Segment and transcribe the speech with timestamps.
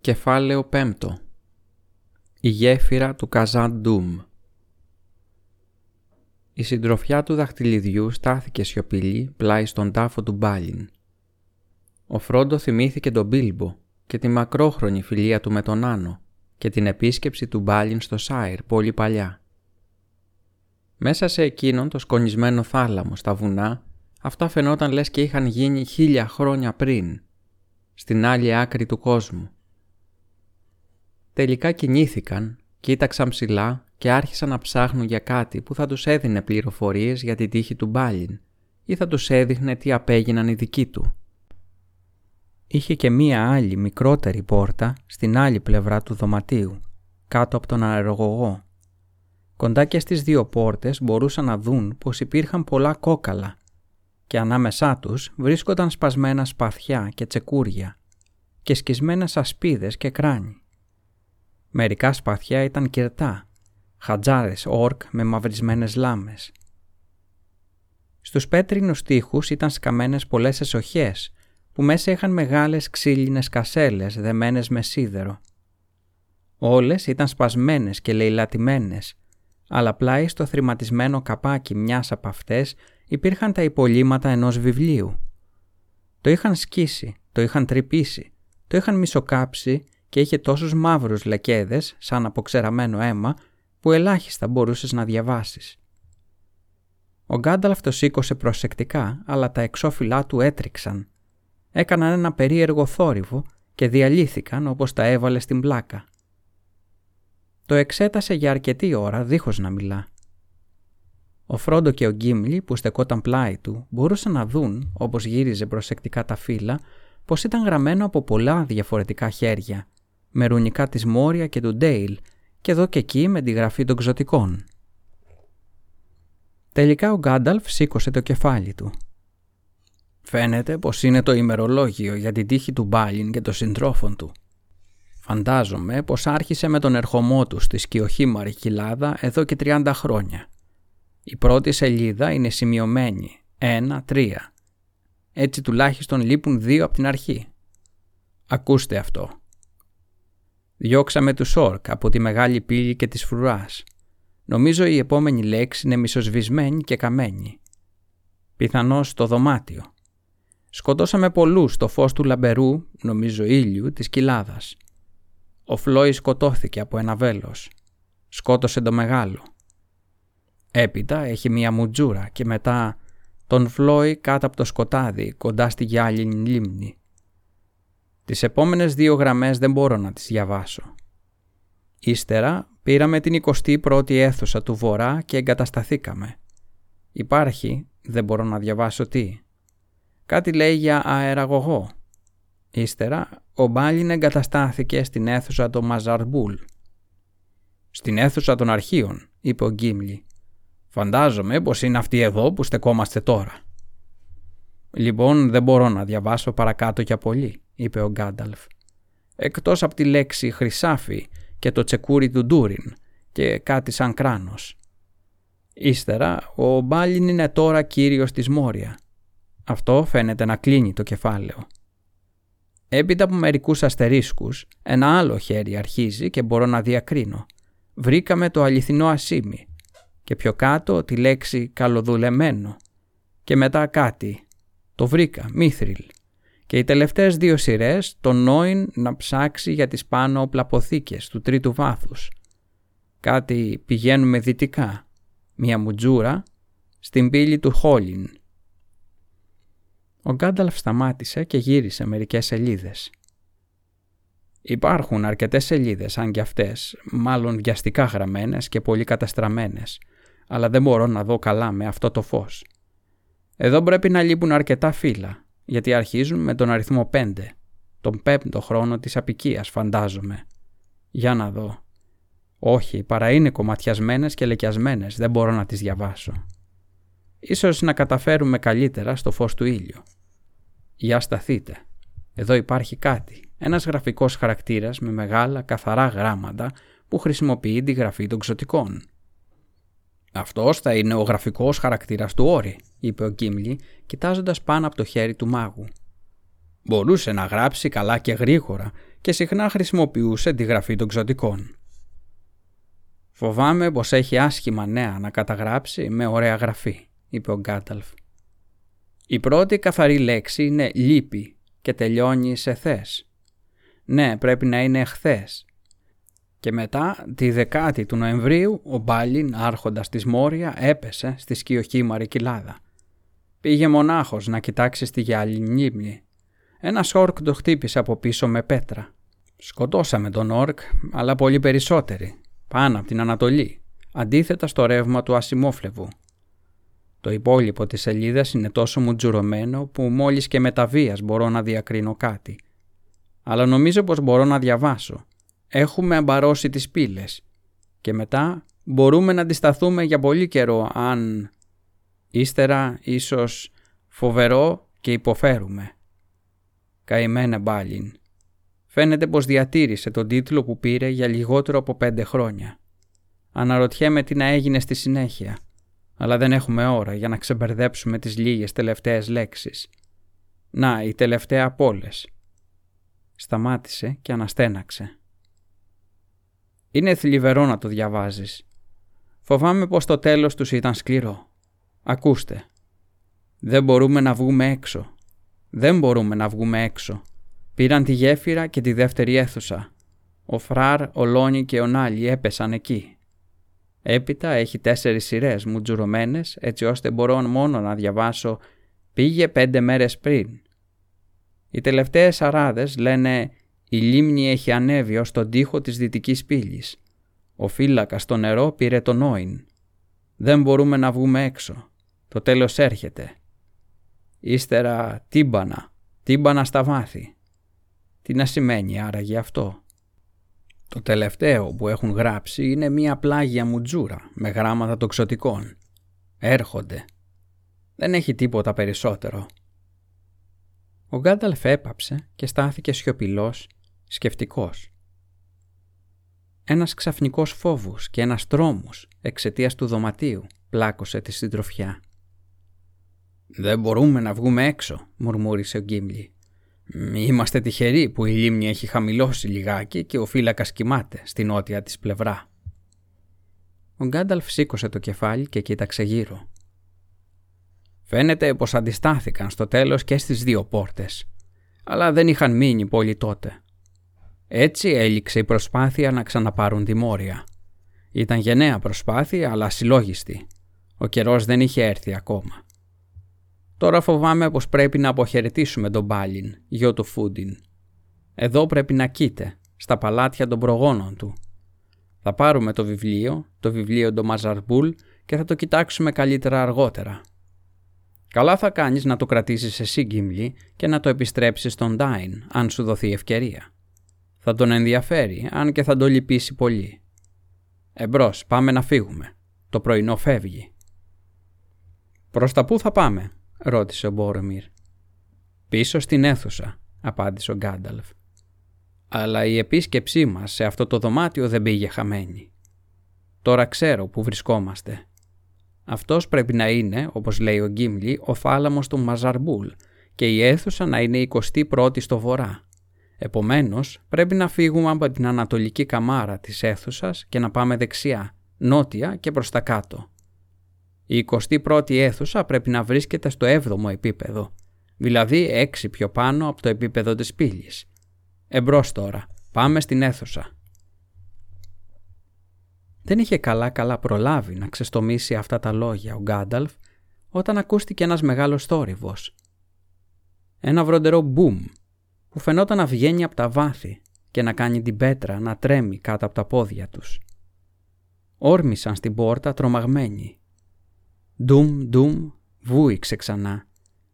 [0.00, 0.92] Κεφάλαιο 5
[2.40, 4.18] Η γέφυρα του Καζάν Ντούμ
[6.52, 10.88] Η συντροφιά του δαχτυλιδιού στάθηκε σιωπηλή πλάι στον τάφο του Μπάλιν.
[12.06, 13.76] Ο Φρόντο θυμήθηκε τον Μπίλμπο
[14.06, 16.20] και τη μακρόχρονη φιλία του με τον Άνο
[16.58, 19.40] και την επίσκεψη του Μπάλιν στο Σάιρ πολύ παλιά.
[20.96, 23.84] Μέσα σε εκείνον το σκονισμένο θάλαμο στα βουνά
[24.20, 27.22] αυτά φαινόταν λες και είχαν γίνει χίλια χρόνια πριν,
[27.94, 29.50] στην άλλη άκρη του κόσμου
[31.38, 37.22] Τελικά κινήθηκαν, κοίταξαν ψηλά και άρχισαν να ψάχνουν για κάτι που θα τους έδινε πληροφορίες
[37.22, 38.40] για την τύχη του Μπάλιν
[38.84, 41.14] ή θα τους έδειχνε τι απέγιναν οι δικοί του.
[42.66, 46.80] Είχε και μία άλλη μικρότερη πόρτα στην άλλη πλευρά του δωματίου,
[47.28, 48.64] κάτω από τον αερογωγό.
[49.56, 53.58] Κοντά και στις δύο πόρτες μπορούσαν να δουν πως υπήρχαν πολλά κόκαλα
[54.26, 57.96] και ανάμεσά τους βρίσκονταν σπασμένα σπαθιά και τσεκούρια
[58.62, 60.57] και σκισμένες ασπίδες και κράνη.
[61.70, 63.48] Μερικά σπαθιά ήταν κυρτά,
[63.98, 66.52] χατζάρες όρκ με μαυρισμένες λάμες.
[68.20, 71.32] Στους πέτρινους τοίχους ήταν σκαμμένες πολλές εσοχές
[71.72, 75.40] που μέσα είχαν μεγάλες ξύλινες κασέλες δεμένες με σίδερο.
[76.58, 79.14] Όλες ήταν σπασμένες και λαιλατημένες,
[79.68, 82.74] αλλά πλάι στο θρηματισμένο καπάκι μιας από αυτές
[83.06, 85.20] υπήρχαν τα υπολείμματα ενός βιβλίου.
[86.20, 88.32] Το είχαν σκίσει, το είχαν τρυπήσει,
[88.66, 93.34] το είχαν μισοκάψει και είχε τόσους μαύρους λεκέδες σαν αποξεραμένο αίμα
[93.80, 95.78] που ελάχιστα μπορούσες να διαβάσεις.
[97.26, 101.08] Ο Γκάνταλφ το σήκωσε προσεκτικά, αλλά τα εξώφυλλά του έτριξαν.
[101.70, 106.04] Έκαναν ένα περίεργο θόρυβο και διαλύθηκαν όπως τα έβαλε στην πλάκα.
[107.66, 110.06] Το εξέτασε για αρκετή ώρα δίχως να μιλά.
[111.46, 116.24] Ο Φρόντο και ο Γκίμλι που στεκόταν πλάι του μπορούσαν να δουν, όπως γύριζε προσεκτικά
[116.24, 116.80] τα φύλλα,
[117.24, 119.86] πως ήταν γραμμένο από πολλά διαφορετικά χέρια
[120.30, 122.18] με ρουνικά της Μόρια και του Ντέιλ
[122.60, 124.64] και εδώ και εκεί με τη γραφή των ξωτικών.
[126.72, 128.92] Τελικά ο Γκάνταλφ σήκωσε το κεφάλι του.
[130.22, 134.32] Φαίνεται πως είναι το ημερολόγιο για την τύχη του Μπάλιν και των συντρόφων του.
[135.20, 140.48] Φαντάζομαι πως άρχισε με τον ερχομό τους στη σκιοχήμαρη κοιλάδα εδώ και 30 χρόνια.
[141.22, 144.52] Η πρώτη σελίδα είναι σημειωμένη, ένα, τρία.
[145.32, 147.46] Έτσι τουλάχιστον λείπουν δύο από την αρχή.
[148.48, 149.37] Ακούστε αυτό.
[150.80, 153.84] Διώξαμε τους όρκ από τη μεγάλη πύλη και της φρουράς.
[154.44, 157.60] Νομίζω η επόμενη λέξη είναι μισοσβησμένη και καμένη.
[158.56, 159.82] Πιθανώς το δωμάτιο.
[160.70, 164.76] Σκοτώσαμε πολλούς στο φως του λαμπερού, νομίζω ήλιου, της κοιλάδας.
[165.64, 167.70] Ο Φλόι σκοτώθηκε από ένα βέλος.
[168.28, 169.42] Σκότωσε το μεγάλο.
[170.70, 172.98] Έπειτα έχει μία μουτζούρα και μετά
[173.46, 176.97] τον Φλόι κάτω από το σκοτάδι κοντά στη γυάλινη λίμνη.
[178.28, 180.94] Τις επόμενες δύο γραμμές δεν μπορώ να τις διαβάσω.
[182.00, 186.36] Ύστερα πήραμε την 21η αίθουσα του Βορρά και εγκατασταθήκαμε.
[187.12, 189.40] Υπάρχει, δεν μπορώ να διαβάσω τι.
[190.26, 191.90] Κάτι λέει για αεραγωγό.
[192.70, 196.54] Ύστερα ο Μπάλιν εγκαταστάθηκε στην αίθουσα των Μαζαρμπούλ.
[197.90, 200.26] «Στην αίθουσα των αρχείων», είπε ο Γκίμλι.
[200.88, 203.60] «Φαντάζομαι πως είναι αυτή εδώ που στεκόμαστε τώρα».
[204.90, 208.66] «Λοιπόν, δεν μπορώ να διαβάσω παρακάτω για πολύ», είπε ο Γκάνταλφ.
[209.36, 211.26] «Εκτός από τη λέξη χρυσάφι
[211.58, 212.94] και το τσεκούρι του Ντούριν
[213.32, 214.78] και κάτι σαν κράνος».
[215.74, 218.98] Ύστερα, ο Μπάλιν είναι τώρα κύριος της Μόρια.
[219.64, 221.66] Αυτό φαίνεται να κλείνει το κεφάλαιο.
[222.88, 227.46] Έπειτα από μερικούς αστερίσκους, ένα άλλο χέρι αρχίζει και μπορώ να διακρίνω.
[227.94, 229.66] Βρήκαμε το αληθινό ασίμι
[230.24, 232.76] και πιο κάτω τη λέξη καλοδουλεμένο
[233.44, 234.46] και μετά κάτι
[234.94, 236.06] το βρήκα, Μήθριλ.
[236.68, 241.72] Και οι τελευταίες δύο σειρές, το Νόιν να ψάξει για τις πάνω οπλαποθήκες του τρίτου
[241.72, 242.30] βάθους.
[243.20, 245.06] Κάτι πηγαίνουμε δυτικά.
[245.54, 246.42] Μια μουτζούρα
[246.98, 248.28] στην πύλη του Χόλιν.
[250.22, 253.10] Ο Γκάνταλφ σταμάτησε και γύρισε μερικές σελίδες.
[254.62, 260.00] Υπάρχουν αρκετές σελίδες, αν και αυτές, μάλλον βιαστικά γραμμένες και πολύ καταστραμμένες,
[260.48, 262.64] αλλά δεν μπορώ να δω καλά με αυτό το φως.
[263.56, 267.32] Εδώ πρέπει να λείπουν αρκετά φύλλα, γιατί αρχίζουν με τον αριθμό 5,
[268.00, 270.46] τον πέμπτο χρόνο της απικίας φαντάζομαι.
[271.10, 271.82] Για να δω.
[272.58, 276.32] Όχι, παρά είναι κομματιασμένες και λεκιασμένες, δεν μπορώ να τις διαβάσω.
[277.38, 280.02] Ίσως να καταφέρουμε καλύτερα στο φως του ήλιου.
[280.94, 281.76] Για σταθείτε.
[282.34, 283.50] Εδώ υπάρχει κάτι.
[283.58, 286.72] Ένας γραφικός χαρακτήρας με μεγάλα καθαρά γράμματα
[287.08, 289.02] που χρησιμοποιεί τη γραφή των ξωτικών.
[290.32, 295.04] Αυτός θα είναι ο γραφικός χαρακτήρας του όρη, είπε ο Γκίμλι, κοιτάζοντας πάνω από το
[295.04, 295.84] χέρι του μάγου.
[296.82, 301.76] Μπορούσε να γράψει καλά και γρήγορα και συχνά χρησιμοποιούσε τη γραφή των ξωτικών.
[303.30, 308.06] «Φοβάμαι πως έχει άσχημα νέα να καταγράψει με ωραία γραφή», είπε ο Γκάνταλφ.
[309.26, 313.28] «Η πρώτη καθαρή λέξη είναι λύπη και τελειώνει σε θες.
[314.04, 315.64] Ναι, πρέπει να είναι εχθές.
[316.60, 322.78] Και μετά, τη δεκάτη του Νοεμβρίου, ο Μπάλιν, άρχοντας της Μόρια, έπεσε στη σκιοχήμαρη κοιλάδα.
[323.60, 326.22] Πήγε μονάχος να κοιτάξει στη γυάλινη λίμνη.
[326.80, 329.14] Ένας όρκ το χτύπησε από πίσω με πέτρα.
[329.56, 330.78] Σκοτώσαμε τον όρκ,
[331.12, 333.82] αλλά πολύ περισσότεροι, πάνω από την Ανατολή,
[334.12, 336.08] αντίθετα στο ρεύμα του ασημόφλεβου.
[337.20, 341.62] Το υπόλοιπο της σελίδας είναι τόσο μουτζουρωμένο που μόλις και με τα βίας μπορώ να
[341.62, 342.58] διακρίνω κάτι.
[343.42, 345.26] Αλλά νομίζω πως μπορώ να διαβάσω.
[345.68, 347.42] Έχουμε αμπαρώσει τις πύλες
[348.00, 351.50] και μετά μπορούμε να αντισταθούμε για πολύ καιρό αν...
[352.30, 353.72] Ύστερα ίσως
[354.08, 355.92] φοβερό και υποφέρουμε.
[357.04, 358.12] Καημένα Μπάλιν.
[358.86, 362.78] Φαίνεται πως διατήρησε τον τίτλο που πήρε για λιγότερο από πέντε χρόνια.
[363.52, 365.58] Αναρωτιέμαι τι να έγινε στη συνέχεια,
[366.16, 369.88] αλλά δεν έχουμε ώρα για να ξεμπερδέψουμε τις λίγες τελευταίες λέξεις.
[370.70, 372.28] Να, η τελευταία από όλες.
[373.36, 375.17] Σταμάτησε και αναστέναξε.
[376.90, 378.66] Είναι θλιβερό να το διαβάζεις.
[379.40, 381.48] Φοβάμαι πως το τέλος τους ήταν σκληρό.
[382.02, 382.64] Ακούστε.
[383.60, 385.14] Δεν μπορούμε να βγούμε έξω.
[385.70, 387.22] Δεν μπορούμε να βγούμε έξω.
[387.74, 389.92] Πήραν τη γέφυρα και τη δεύτερη αίθουσα.
[390.46, 393.16] Ο Φράρ, ο Λόνι και ο Νάλι έπεσαν εκεί.
[394.02, 398.58] Έπειτα έχει τέσσερις σειρές μου τζουρωμένες έτσι ώστε μπορώ μόνο να διαβάσω
[399.12, 400.60] «Πήγε πέντε μέρες πριν».
[401.70, 403.50] Οι τελευταίες αράδες λένε
[403.88, 406.96] «Η λίμνη έχει ανέβει ως τον τοίχο της δυτικής πύλης.
[407.56, 409.66] Ο φύλακας στο νερό πήρε τον Όιν.
[410.36, 411.90] Δεν μπορούμε να βγούμε έξω.
[412.28, 413.32] Το τέλος έρχεται.
[414.40, 415.92] Ύστερα τύμπανα,
[416.22, 417.36] τύμπανα στα βάθη.
[418.22, 419.82] Τι να σημαίνει άραγε αυτό;
[420.88, 425.76] Το τελευταίο που έχουν γράψει είναι μία πλάγια μουτζούρα με γράμματα τοξωτικών.
[426.38, 427.04] Έρχονται.
[427.96, 429.46] Δεν έχει τίποτα περισσότερο.
[431.08, 433.68] Ο Γκάνταλφ έπαψε και στάθηκε σιωπηλός,
[434.08, 434.92] σκεφτικός.
[436.64, 442.02] Ένας ξαφνικός φόβος και ένας τρόμος εξαιτίας του δωματίου πλάκωσε τη συντροφιά.
[443.46, 446.32] «Δεν μπορούμε να βγούμε έξω», μουρμούρισε ο Γκίμλι.
[447.14, 451.98] Είμαστε τυχεροί που η λίμνη έχει χαμηλώσει λιγάκι και ο φύλακας κοιμάται στη νότια της
[451.98, 452.50] πλευρά.
[453.96, 456.48] Ο Γκάνταλφ σήκωσε το κεφάλι και κοίταξε γύρω.
[458.02, 461.28] Φαίνεται πως αντιστάθηκαν στο τέλος και στις δύο πόρτες,
[461.84, 463.62] αλλά δεν είχαν μείνει πολύ τότε.
[464.48, 467.44] Έτσι έληξε η προσπάθεια να ξαναπάρουν τη Μόρια.
[468.12, 470.46] Ήταν γενναία προσπάθεια, αλλά συλλόγιστη.
[470.96, 472.64] Ο καιρός δεν είχε έρθει ακόμα.
[473.76, 477.56] Τώρα φοβάμαι πως πρέπει να αποχαιρετήσουμε τον Μπάλιν, γιο του Φούντιν.
[478.34, 481.34] Εδώ πρέπει να κοίται, στα παλάτια των προγόνων του.
[482.22, 484.88] Θα πάρουμε το βιβλίο, το βιβλίο του Μαζαρμπούλ
[485.24, 487.20] και θα το κοιτάξουμε καλύτερα αργότερα.
[488.28, 492.70] Καλά θα κάνεις να το κρατήσεις εσύ Γκίμλι και να το επιστρέψεις στον Ντάιν, αν
[492.70, 493.72] σου δοθεί ευκαιρία.
[494.38, 497.02] Θα τον ενδιαφέρει, αν και θα το λυπήσει πολύ.
[497.92, 499.36] Εμπρός, πάμε να φύγουμε.
[499.68, 500.72] Το πρωινό φεύγει.
[502.30, 504.64] Προς τα πού θα πάμε, ρώτησε ο Μπόρομιρ.
[505.68, 508.06] «Πίσω στην αίθουσα», απάντησε ο Γκάνταλφ.
[509.08, 512.52] «Αλλά η επίσκεψή μας σε αυτό το δωμάτιο δεν πήγε χαμένη.
[513.42, 515.06] Τώρα ξέρω που βρισκόμαστε.
[515.84, 519.68] Αυτός πρέπει να είναι, όπως λέει ο Γκίμλι, ο θάλαμος του Μαζαρμπούλ
[520.14, 521.28] και η αίθουσα να είναι η
[521.70, 522.67] 21η στο βορρά.
[523.18, 529.16] Επομένως, πρέπει να φύγουμε από την ανατολική καμάρα της αίθουσας και να πάμε δεξιά, νότια
[529.16, 530.10] και προς τα κάτω.
[531.06, 534.54] Η 21η αίθουσα πρέπει να βρίσκεται στο 7ο επίπεδο,
[534.96, 537.84] δηλαδή 6 πιο πάνω από το επίπεδο της πύλης.
[538.48, 540.52] Εμπρός τώρα, πάμε στην αίθουσα.
[543.02, 546.72] Δεν είχε καλά-καλά προλάβει να ξεστομίσει αυτά τα λόγια ο Γκάνταλφ
[547.28, 549.34] όταν ακούστηκε ένας μεγάλος θόρυβος.
[550.60, 551.64] Ένα βροντερό μπουμ
[552.28, 556.26] που φαινόταν να βγαίνει από τα βάθη και να κάνει την πέτρα να τρέμει κάτω
[556.26, 557.20] από τα πόδια τους.
[558.38, 560.38] Όρμησαν στην πόρτα τρομαγμένοι
[561.44, 562.30] Ντουμ, ντουμ,
[562.62, 563.66] βούηξε ξανά.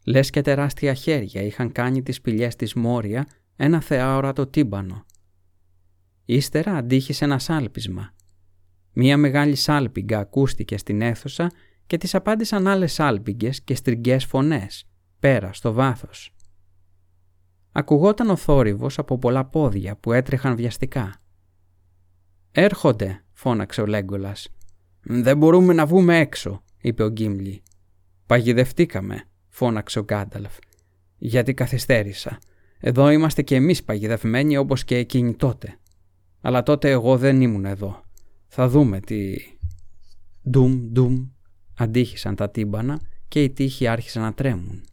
[0.05, 5.05] Λες και τεράστια χέρια είχαν κάνει τις σπηλιές της Μόρια ένα θεάωρατο τύμπανο.
[6.25, 8.15] Ύστερα αντίχησε ένα σάλπισμα.
[8.93, 11.51] Μία μεγάλη σάλπιγγα ακούστηκε στην αίθουσα
[11.87, 16.34] και τις απάντησαν άλλες σάλπιγγες και στριγγές φωνές, πέρα στο βάθος.
[17.77, 21.21] Ακουγόταν ο θόρυβος από πολλά πόδια που έτρεχαν βιαστικά.
[22.53, 24.49] «Έρχονται», φώναξε ο Λέγκολας.
[25.03, 27.63] «Δεν μπορούμε να βγούμε έξω», είπε ο Γκίμλι.
[28.27, 30.57] Παγιδευτήκαμε, φώναξε ο Γκάνταλφ.
[31.19, 32.39] Γιατί καθυστέρησα.
[32.79, 35.79] Εδώ είμαστε και εμείς παγιδευμένοι όπως και εκείνοι τότε.
[36.41, 38.03] Αλλά τότε εγώ δεν ήμουν εδώ.
[38.47, 39.35] Θα δούμε τι...
[40.51, 41.27] Ντουμ, ντουμ,
[41.79, 44.85] αντίχησαν τα τύμπανα και οι τείχοι άρχισαν να τρέμουν.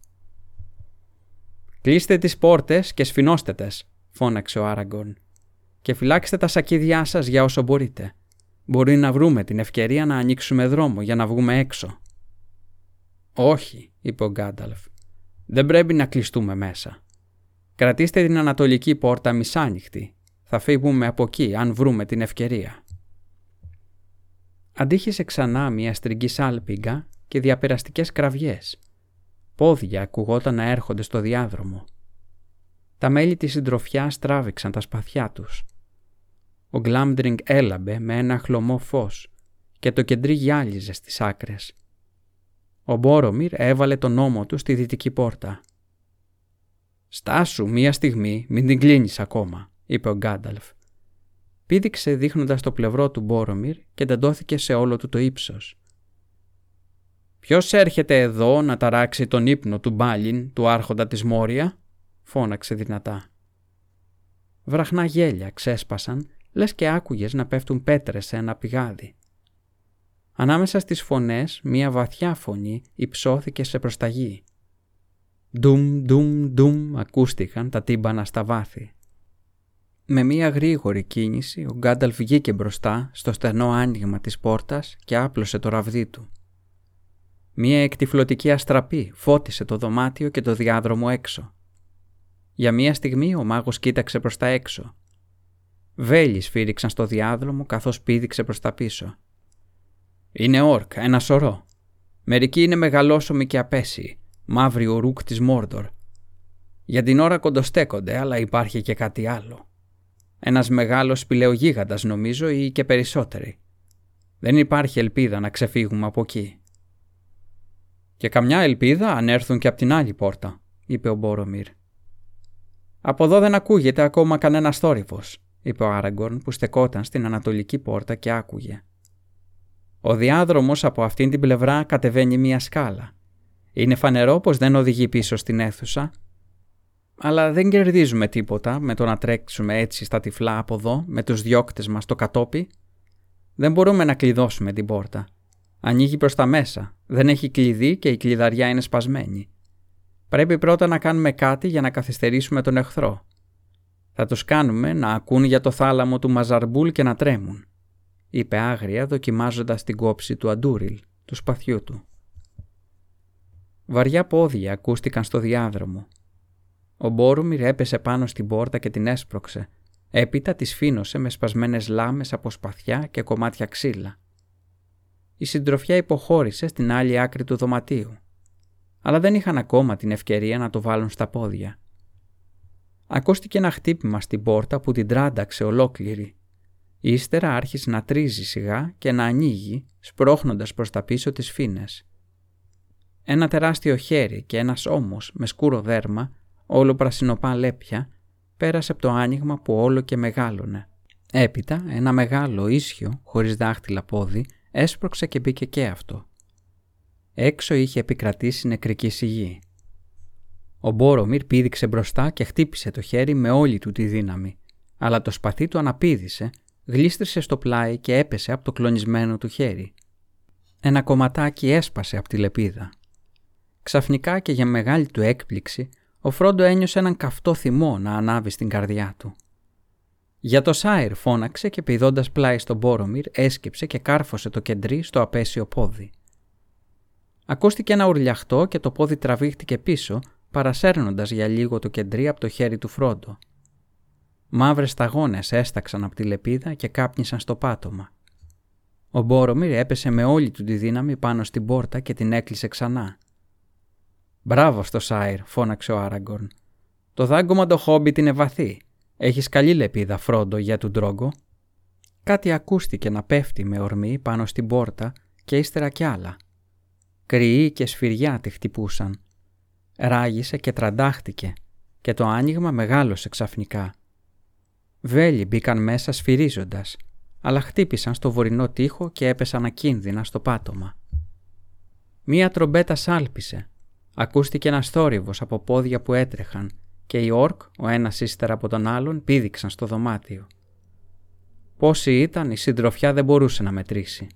[1.82, 5.16] «Κλείστε τις πόρτες και σφινώστε τες», φώναξε ο Άραγκορν.
[5.82, 8.14] «Και φυλάξτε τα σακίδιά σας για όσο μπορείτε.
[8.66, 12.00] Μπορεί να βρούμε την ευκαιρία να ανοίξουμε δρόμο για να βγούμε έξω».
[13.34, 14.86] «Όχι», είπε ο Γκάνταλφ.
[15.46, 17.04] «Δεν πρέπει να κλειστούμε μέσα.
[17.76, 20.16] Κρατήστε την ανατολική πόρτα μισάνοιχτη.
[20.44, 22.84] Θα φύγουμε από εκεί αν βρούμε την ευκαιρία».
[24.74, 28.80] Αντίχησε ξανά μια στριγγή σάλπιγγα και διαπεραστικές κραυγές.
[29.62, 31.86] Πόδια ακουγόταν να έρχονται στο διάδρομο.
[32.98, 35.66] Τα μέλη της συντροφιάς τράβηξαν τα σπαθιά τους.
[36.70, 39.34] Ο Γκλάμντρινγκ έλαμπε με ένα χλωμό φως
[39.80, 41.76] και το κεντρί γυάλιζε στις άκρες.
[42.84, 45.62] Ο Μπόρομιρ έβαλε τον ώμο του στη δυτική πόρτα.
[47.08, 50.72] «Στάσου μία στιγμή, μην την κλείνεις ακόμα», είπε ο Γκάνταλφ.
[51.66, 55.81] Πήδηξε δείχνοντας το πλευρό του Μπόρομιρ και τεντώθηκε σε όλο του το ύψος.
[57.42, 61.78] «Ποιος έρχεται εδώ να ταράξει τον ύπνο του Μπάλιν, του άρχοντα της Μόρια»
[62.24, 63.26] φώναξε δυνατά.
[64.64, 69.16] Βραχνά γέλια ξέσπασαν, λες και άκουγες να πέφτουν πέτρες σε ένα πηγάδι.
[70.34, 74.44] Ανάμεσα στις φωνές μία βαθιά φωνή υψώθηκε σε προσταγή.
[75.60, 78.92] Ντουμ, ντουμ, ντουμ ακούστηκαν τα τύμπανα στα βάθη.
[80.06, 85.60] Με μία γρήγορη κίνηση ο Γκάνταλφ βγήκε μπροστά στο στενό άνοιγμα της πόρτας και άπλωσε
[85.60, 86.32] το ραβδί του.
[87.54, 91.54] Μία εκτιφλωτική αστραπή φώτισε το δωμάτιο και το διάδρομο έξω.
[92.54, 94.96] Για μία στιγμή ο μάγος κοίταξε προς τα έξω.
[95.96, 99.18] Βέλη σφύριξαν στο διάδρομο καθώς πήδηξε προς τα πίσω.
[100.32, 101.66] «Είναι όρκ, ένα σωρό.
[102.24, 105.88] Μερικοί είναι μεγαλόσωμοι και απαίσιοι, μαύροι Ουρούκ της Μόρντορ.
[106.86, 109.70] Για την ώρα κοντοστέκονται, αλλά υπάρχει και κάτι άλλο.
[110.40, 113.60] Ένας μεγάλος σπηλαιογίγαντας νομίζω ή και περισσότεροι.
[114.40, 116.61] Δεν υπάρχει ελπίδα να ξεφύγουμε από εκεί.
[118.22, 121.68] «Και καμιά ελπίδα αν έρθουν και από την άλλη πόρτα», είπε ο Μπόρομιρ.
[123.02, 128.16] «Από εδώ δεν ακούγεται ακόμα κανένα θόρυβος», είπε ο Άραγκορν που στεκόταν στην ανατολική πόρτα
[128.16, 128.84] και άκουγε.
[130.02, 133.12] Ο διάδρομος από αυτήν την πλευρά κατεβαίνει μία σκάλα.
[133.72, 136.12] Είναι φανερό πως δεν οδηγεί πίσω στην αίθουσα,
[137.18, 141.42] αλλά δεν κερδίζουμε τίποτα με το να τρέξουμε έτσι στα τυφλά από εδώ με τους
[141.42, 142.70] διώκτες μας το κατόπι.
[143.56, 145.28] Δεν μπορούμε να κλειδώσουμε την πόρτα.
[145.84, 149.50] Ανοίγει προς τα μέσα, δεν έχει κλειδί και η κλειδαριά είναι σπασμένη.
[150.30, 153.26] Πρέπει πρώτα να κάνουμε κάτι για να καθυστερήσουμε τον εχθρό.
[154.14, 157.66] Θα τους κάνουμε να ακούν για το θάλαμο του Μαζαρμπούλ και να τρέμουν,
[158.30, 162.04] είπε άγρια δοκιμάζοντας την κόψη του Αντούριλ, του σπαθιού του.
[163.86, 166.08] Βαριά πόδια ακούστηκαν στο διάδρομο.
[166.98, 169.70] Ο Μπόρουμιρ έπεσε πάνω στην πόρτα και την έσπρωξε.
[170.12, 174.20] Έπειτα τη φίνωσε με σπασμένες λάμες από σπαθιά και κομμάτια ξύλα
[175.42, 178.18] η συντροφιά υποχώρησε στην άλλη άκρη του δωματίου,
[179.02, 181.80] αλλά δεν είχαν ακόμα την ευκαιρία να το βάλουν στα πόδια.
[183.08, 186.36] Ακούστηκε ένα χτύπημα στην πόρτα που την τράνταξε ολόκληρη.
[187.00, 192.06] Ύστερα άρχισε να τρίζει σιγά και να ανοίγει, σπρώχνοντας προς τα πίσω τις φίνες.
[193.24, 196.32] Ένα τεράστιο χέρι και ένας ώμος με σκούρο δέρμα,
[196.66, 198.10] όλο πρασινοπά λέπια,
[198.58, 200.88] πέρασε από το άνοιγμα που όλο και μεγάλωνε.
[201.32, 206.26] Έπειτα ένα μεγάλο ίσιο, χωρίς δάχτυλα πόδι, έσπρωξε και μπήκε και αυτό.
[207.34, 209.60] Έξω είχε επικρατήσει νεκρική σιγή.
[210.80, 214.58] Ο Μπόρομιρ πήδηξε μπροστά και χτύπησε το χέρι με όλη του τη δύναμη,
[214.98, 216.50] αλλά το σπαθί του αναπήδησε,
[216.86, 219.94] γλίστρισε στο πλάι και έπεσε από το κλονισμένο του χέρι.
[220.80, 222.90] Ένα κομματάκι έσπασε από τη λεπίδα.
[223.84, 228.70] Ξαφνικά και για μεγάλη του έκπληξη, ο Φρόντο ένιωσε έναν καυτό θυμό να ανάβει στην
[228.70, 229.36] καρδιά του.
[230.44, 235.22] Για το Σάιρ φώναξε και πηδώντας πλάι στον Μπόρομιρ έσκυψε και κάρφωσε το κεντρί στο
[235.22, 236.12] απέσιο πόδι.
[237.46, 240.20] Ακούστηκε ένα ουρλιαχτό και το πόδι τραβήχτηκε πίσω,
[240.52, 243.38] παρασέρνοντας για λίγο το κεντρί από το χέρι του Φρόντο.
[244.50, 248.10] Μαύρες σταγόνες έσταξαν από τη λεπίδα και κάπνισαν στο πάτωμα.
[249.12, 253.18] Ο Μπόρομιρ έπεσε με όλη του τη δύναμη πάνω στην πόρτα και την έκλεισε ξανά.
[254.42, 256.48] «Μπράβο στο Σάιρ», φώναξε ο Άραγκορν.
[257.14, 258.82] «Το δάγκωμα το χόμπιτ είναι βαθύ.
[259.24, 261.32] Έχεις καλή λεπίδα, Φρόντο, για του Ντρόγκο.
[262.24, 265.14] Κάτι ακούστηκε να πέφτει με ορμή πάνω στην πόρτα
[265.44, 266.38] και ύστερα κι άλλα.
[267.26, 269.20] Κρυοί και σφυριά τη χτυπούσαν.
[269.98, 271.54] Ράγισε και τραντάχτηκε
[272.02, 273.94] και το άνοιγμα μεγάλωσε ξαφνικά.
[275.02, 276.98] Βέλοι μπήκαν μέσα σφυρίζοντας,
[277.42, 280.98] αλλά χτύπησαν στο βορεινό τοίχο και έπεσαν ακίνδυνα στο πάτωμα.
[282.24, 283.70] Μία τρομπέτα σάλπισε.
[284.16, 286.72] Ακούστηκε ένας θόρυβος από πόδια που έτρεχαν
[287.12, 290.48] και οι όρκ, ο ένας ύστερα από τον άλλον, πήδηξαν στο δωμάτιο.
[291.78, 294.28] Πόσοι ήταν, η συντροφιά δεν μπορούσε να μετρήσει.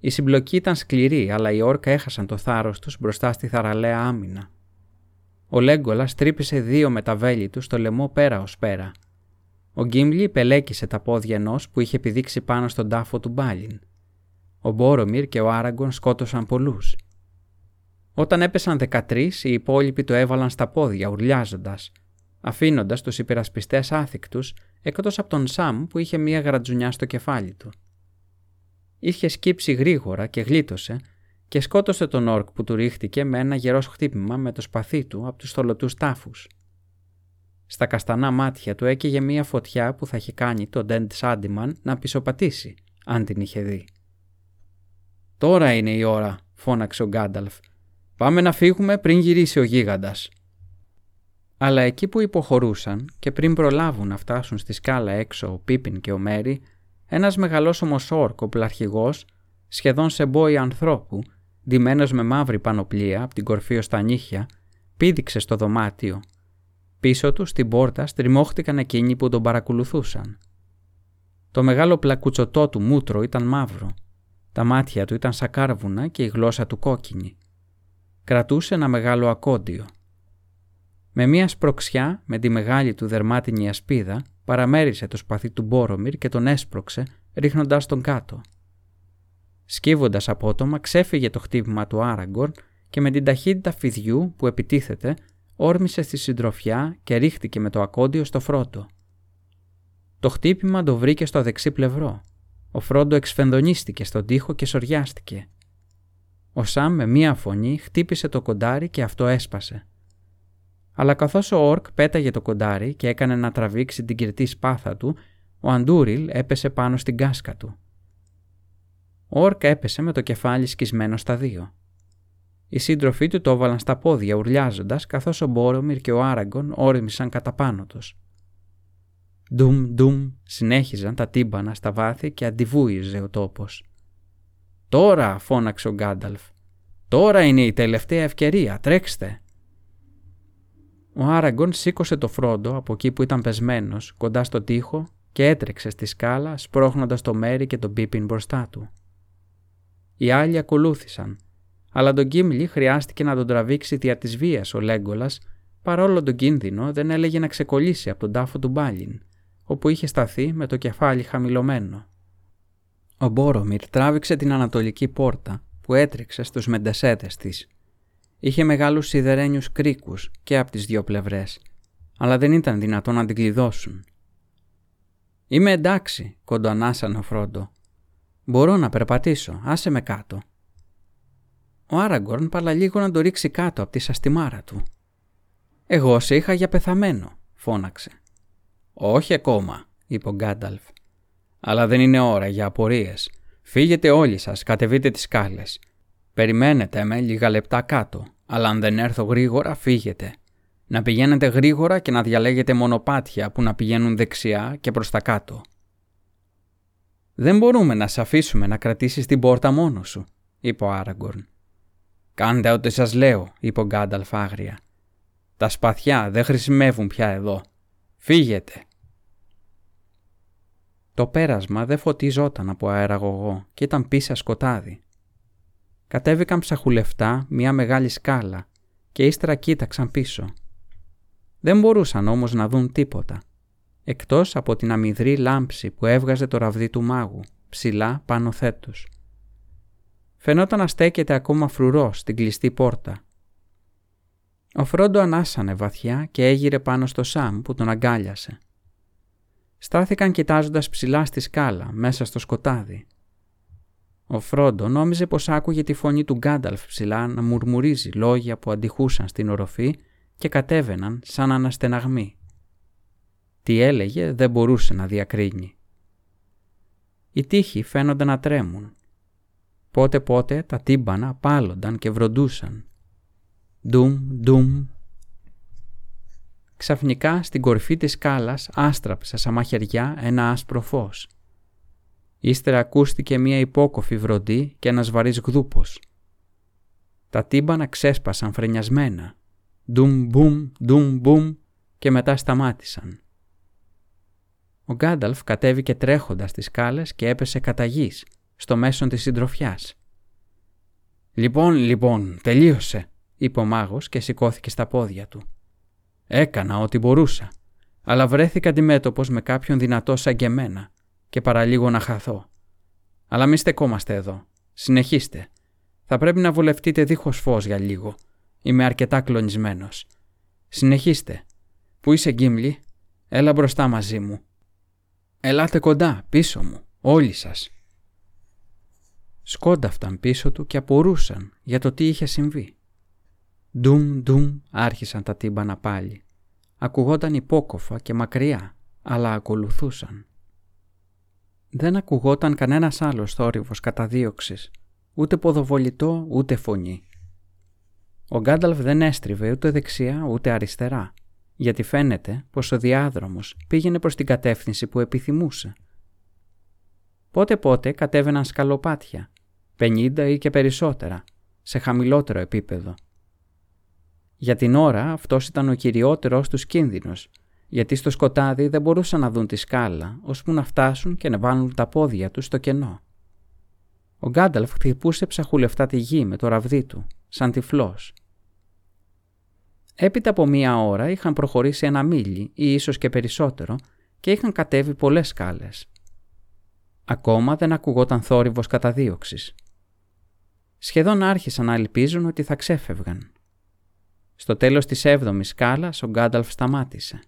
[0.00, 4.50] Η συμπλοκή ήταν σκληρή, αλλά οι όρκα έχασαν το θάρρος τους μπροστά στη θαραλέα άμυνα.
[5.48, 8.92] Ο Λέγκολας τρύπησε δύο με τα βέλη του στο λαιμό πέρα ως πέρα.
[9.72, 13.80] Ο Γκίμλι πελέκησε τα πόδια ενός που είχε πηδήξει πάνω στον τάφο του Μπάλιν.
[14.60, 16.96] Ο Μπόρομιρ και ο Άραγκον σκότωσαν πολλούς.
[18.14, 21.92] Όταν έπεσαν 13, οι υπόλοιποι το έβαλαν στα πόδια, ουρλιάζοντας,
[22.40, 27.70] αφήνοντας τους υπερασπιστές άθικτους εκτός από τον Σαμ που είχε μία γρατζουνιά στο κεφάλι του.
[28.98, 31.00] Είχε σκύψει γρήγορα και γλίτωσε
[31.48, 35.26] και σκότωσε τον όρκ που του ρίχτηκε με ένα γερός χτύπημα με το σπαθί του
[35.26, 36.48] από τους θολωτούς τάφους.
[37.66, 41.98] Στα καστανά μάτια του έκαιγε μία φωτιά που θα είχε κάνει τον Ντέντ Σάντιμαν να
[41.98, 43.84] πισωπατήσει, αν την είχε δει.
[45.38, 47.58] «Τώρα είναι η ώρα», φώναξε ο Γκάνταλφ.
[48.22, 50.28] «Πάμε να φύγουμε πριν γυρίσει ο γίγαντας».
[51.58, 56.12] Αλλά εκεί που υποχωρούσαν και πριν προλάβουν να φτάσουν στη σκάλα έξω ο Πίπιν και
[56.12, 56.60] ο Μέρι,
[57.06, 59.24] ένας μεγαλόσωμος όρκο πλαρχηγός,
[59.68, 61.22] σχεδόν σε μπόι ανθρώπου,
[61.68, 64.48] ντυμένος με μαύρη πανοπλία από την κορφή ως τα νύχια,
[64.96, 66.20] πήδηξε στο δωμάτιο.
[67.00, 70.38] Πίσω του στην πόρτα στριμώχτηκαν εκείνοι που τον παρακολουθούσαν.
[71.50, 73.88] Το μεγάλο πλακουτσοτό του μούτρο ήταν μαύρο.
[74.52, 77.36] Τα μάτια του ήταν σακάρβουνα και η γλώσσα του κόκκινη.
[78.24, 79.86] Κρατούσε ένα μεγάλο ακόντιο.
[81.12, 86.28] Με μία σπροξιά με τη μεγάλη του δερμάτινη ασπίδα παραμέρισε το σπαθί του Μπόρομιρ και
[86.28, 88.40] τον έσπρωξε ρίχνοντας τον κάτω.
[89.64, 92.52] Σκύβοντας απότομα ξέφυγε το χτύπημα του Άραγκορν
[92.90, 95.16] και με την ταχύτητα φιδιού που επιτίθεται
[95.56, 98.86] όρμησε στη συντροφιά και ρίχτηκε με το ακόντιο στο φρόντο.
[100.20, 102.24] Το χτύπημα το βρήκε στο δεξί πλευρό.
[102.70, 105.48] Ο φρόντο εξφενδονίστηκε στον τοίχο και σοριάστηκε.
[106.52, 109.86] Ο Σαμ με μία φωνή χτύπησε το κοντάρι και αυτό έσπασε.
[110.92, 115.16] Αλλά καθώς ο Όρκ πέταγε το κοντάρι και έκανε να τραβήξει την κυρτή σπάθα του,
[115.60, 117.76] ο Αντούριλ έπεσε πάνω στην κάσκα του.
[119.28, 121.74] Ο Όρκ έπεσε με το κεφάλι σκισμένο στα δύο.
[122.68, 127.28] Οι σύντροφοί του το έβαλαν στα πόδια ουρλιάζοντας καθώς ο Μπόρομιρ και ο Άραγκον όρμησαν
[127.28, 128.16] κατά πάνω τους.
[129.54, 133.91] Ντουμ ντουμ συνέχιζαν τα τύμπανα στα βάθη και αντιβούιζε ο τόπος.
[134.92, 136.42] «Τώρα» φώναξε ο Γκάνταλφ.
[137.08, 139.40] «Τώρα είναι η τελευταία ευκαιρία, τρέξτε».
[141.14, 145.90] Ο Άραγκον σήκωσε το φρόντο από εκεί που ήταν πεσμένος, κοντά στο τοίχο και έτρεξε
[145.90, 148.90] στη σκάλα σπρώχνοντας το Μέρι και τον Πίπιν μπροστά του.
[150.16, 151.38] Οι άλλοι ακολούθησαν,
[151.92, 155.38] αλλά τον Γκίμλι χρειάστηκε να τον τραβήξει δια της βίας ο Λέγκολας,
[155.82, 159.20] παρόλο τον κίνδυνο δεν έλεγε να ξεκολλήσει από τον τάφο του Μπάλιν,
[159.64, 162.06] όπου είχε σταθεί με το κεφάλι χαμηλωμένο.
[163.22, 167.68] Ο Μπόρομιρ τράβηξε την ανατολική πόρτα που έτρεξε στους μεντεσέτες της.
[168.38, 171.60] Είχε μεγάλους σιδερένιους κρίκους και από τις δύο πλευρές,
[172.18, 174.04] αλλά δεν ήταν δυνατόν να την κλειδώσουν.
[175.46, 177.70] «Είμαι εντάξει», κοντοανάσανε ο Φρόντο,
[178.44, 180.42] Μπορώ να περπατήσω, άσε με κάτω.
[181.90, 184.82] Ο Άραγκορν παραλίγο να το ρίξει κάτω από τη σαστιμάρα του.
[185.86, 188.10] Εγώ σε είχα για πεθαμένο, φώναξε.
[188.92, 190.82] Όχι ακόμα, είπε ο Γκάνταλφ.
[191.64, 193.30] Αλλά δεν είναι ώρα για απορίες.
[193.62, 195.80] Φύγετε όλοι σας, κατεβείτε τις σκάλες.
[196.34, 200.34] Περιμένετε με λίγα λεπτά κάτω, αλλά αν δεν έρθω γρήγορα φύγετε.
[200.86, 205.60] Να πηγαίνετε γρήγορα και να διαλέγετε μονοπάτια που να πηγαίνουν δεξιά και προς τα κάτω.
[207.34, 210.24] «Δεν μπορούμε να σε αφήσουμε να κρατήσεις την πόρτα μόνος σου»,
[210.60, 211.48] είπε ο Άραγκορν.
[212.34, 214.78] «Κάντε ό,τι σας λέω», είπε ο Γκάνταλφ άγρια.
[215.56, 217.62] «Τα σπαθιά δεν χρησιμεύουν πια εδώ.
[218.16, 218.86] Φύγετε».
[221.14, 225.02] Το πέρασμα δεν φωτιζόταν από αεραγωγό και ήταν πίσα σκοτάδι.
[226.08, 228.68] Κατέβηκαν ψαχουλευτά μια μεγάλη σκάλα
[229.12, 230.44] και ύστερα κοίταξαν πίσω.
[231.60, 233.40] Δεν μπορούσαν όμως να δουν τίποτα
[234.04, 239.06] εκτός από την αμυδρή λάμψη που έβγαζε το ραβδί του μάγου, ψηλά πάνω θέτος.
[240.36, 243.24] Φαινόταν να στέκεται ακόμα φρουρός στην κλειστή πόρτα.
[244.74, 248.58] Ο Φρόντο ανάσανε βαθιά και έγειρε πάνω στο Σαμ που τον αγκάλιασε.
[249.84, 253.06] Στάθηκαν κοιτάζοντας ψηλά στη σκάλα, μέσα στο σκοτάδι.
[254.26, 259.28] Ο Φρόντο νόμιζε πως άκουγε τη φωνή του Γκάνταλφ ψηλά να μουρμουρίζει λόγια που αντιχούσαν
[259.28, 259.94] στην οροφή
[260.36, 262.36] και κατέβαιναν σαν αναστεναγμοί.
[263.62, 265.76] Τι έλεγε δεν μπορούσε να διακρίνει.
[267.32, 268.94] Οι τείχοι φαίνονταν να τρέμουν.
[269.90, 272.84] Πότε πότε τα τύμπανα πάλονταν και βροντούσαν.
[273.88, 274.86] Ντουμ, ντουμ.
[276.82, 281.28] Ξαφνικά στην κορφή της σκάλας άστραψε σαν μαχαιριά ένα άσπρο φως.
[282.38, 286.00] Ύστερα ακούστηκε μία υπόκοφη βροντή και ένας βαρύς γδούπος.
[287.30, 289.34] Τα τύμπανα ξέσπασαν φρενιασμένα.
[289.92, 291.54] Ντουμ μπουμ, ντουμ μπουμ
[291.98, 293.20] και μετά σταμάτησαν.
[294.84, 298.24] Ο Γκάνταλφ κατέβηκε τρέχοντας στις σκάλες και έπεσε κατά γης,
[298.56, 299.94] στο μέσον της συντροφιάς.
[301.34, 305.42] «Λοιπόν, λοιπόν, τελείωσε», είπε ο μάγος και σηκώθηκε στα πόδια του.
[306.34, 307.52] «Έκανα ό,τι μπορούσα,
[308.02, 310.90] αλλά βρέθηκα αντιμέτωπος με κάποιον δυνατό σαν και εμένα
[311.28, 312.50] και παραλίγο να χαθώ.
[313.26, 314.46] Αλλά μη στεκόμαστε εδώ.
[314.72, 315.48] Συνεχίστε.
[316.04, 318.14] Θα πρέπει να βολευτείτε δίχως φως για λίγο.
[318.62, 320.06] Είμαι αρκετά κλονισμένος.
[320.68, 321.44] Συνεχίστε.
[322.00, 322.78] Πού είσαι Γκίμλι;
[323.28, 324.40] Έλα μπροστά μαζί μου.
[325.40, 327.70] Ελάτε κοντά, πίσω μου, όλοι σας.
[329.42, 332.76] Σκόνταφταν πίσω του και απορούσαν για το τι είχε συμβεί.
[333.78, 336.21] Ντουμ ντουμ άρχισαν τα τύμπανα πάλι.
[336.84, 340.26] Ακουγόταν υπόκοφα και μακριά, αλλά ακολουθούσαν.
[341.70, 344.70] Δεν ακουγόταν κανένας άλλος θόρυβος καταδίωξης,
[345.14, 347.02] ούτε ποδοβολητό ούτε φωνή.
[348.28, 351.14] Ο Γκάνταλφ δεν έστριβε ούτε δεξιά ούτε αριστερά,
[351.56, 355.72] γιατί φαίνεται πως ο διάδρομος πήγαινε προς την κατεύθυνση που επιθυμούσε.
[357.30, 359.30] Πότε πότε κατέβαιναν σκαλοπάτια,
[359.78, 361.24] 50 ή και περισσότερα,
[361.62, 362.94] σε χαμηλότερο επίπεδο.
[364.42, 367.28] Για την ώρα αυτός ήταν ο κυριότερος τους κίνδυνος,
[367.68, 371.74] γιατί στο σκοτάδι δεν μπορούσαν να δουν τη σκάλα, ώσπου να φτάσουν και να βάλουν
[371.74, 373.00] τα πόδια τους στο κενό.
[374.18, 378.14] Ο Γκάνταλφ χτυπούσε ψαχουλευτά τη γη με το ραβδί του, σαν τυφλός.
[379.94, 383.76] Έπειτα από μία ώρα είχαν προχωρήσει ένα μίλι ή ίσως και περισσότερο
[384.20, 385.88] και είχαν κατέβει πολλές σκάλες.
[387.04, 389.54] Ακόμα δεν ακουγόταν θόρυβος καταδίωξης.
[390.78, 393.31] Σχεδόν άρχισαν να ελπίζουν ότι θα ξέφευγαν.
[394.42, 397.20] Στο τέλος της έβδομης σκάλας ο Γκάνταλφ σταμάτησε.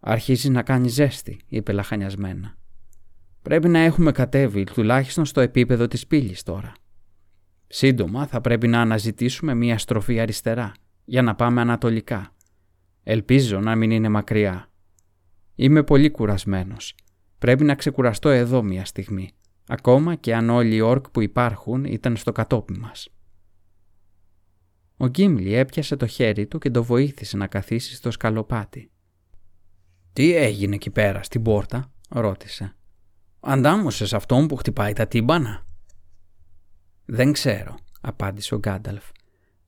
[0.00, 2.56] «Αρχίζει να κάνει ζέστη», είπε λαχανιασμένα.
[3.42, 6.72] «Πρέπει να έχουμε κατέβει τουλάχιστον στο επίπεδο της πύλης τώρα.
[7.66, 10.72] Σύντομα θα πρέπει να αναζητήσουμε μία στροφή αριστερά
[11.04, 12.34] για να πάμε ανατολικά.
[13.02, 14.70] Ελπίζω να μην είναι μακριά.
[15.54, 16.94] Είμαι πολύ κουρασμένος.
[17.38, 19.30] Πρέπει να ξεκουραστώ εδώ μία στιγμή,
[19.68, 23.13] ακόμα και αν όλοι οι όρκ που υπάρχουν ήταν στο κατόπι μας.
[24.96, 28.90] Ο Γκίμλι έπιασε το χέρι του και το βοήθησε να καθίσει στο σκαλοπάτι.
[30.12, 32.76] «Τι έγινε εκεί πέρα στην πόρτα» ρώτησε.
[33.40, 35.66] «Αντάμωσες αυτόν που χτυπάει τα τύμπανα»
[37.04, 39.04] «Δεν ξέρω», απάντησε ο Γκάνταλφ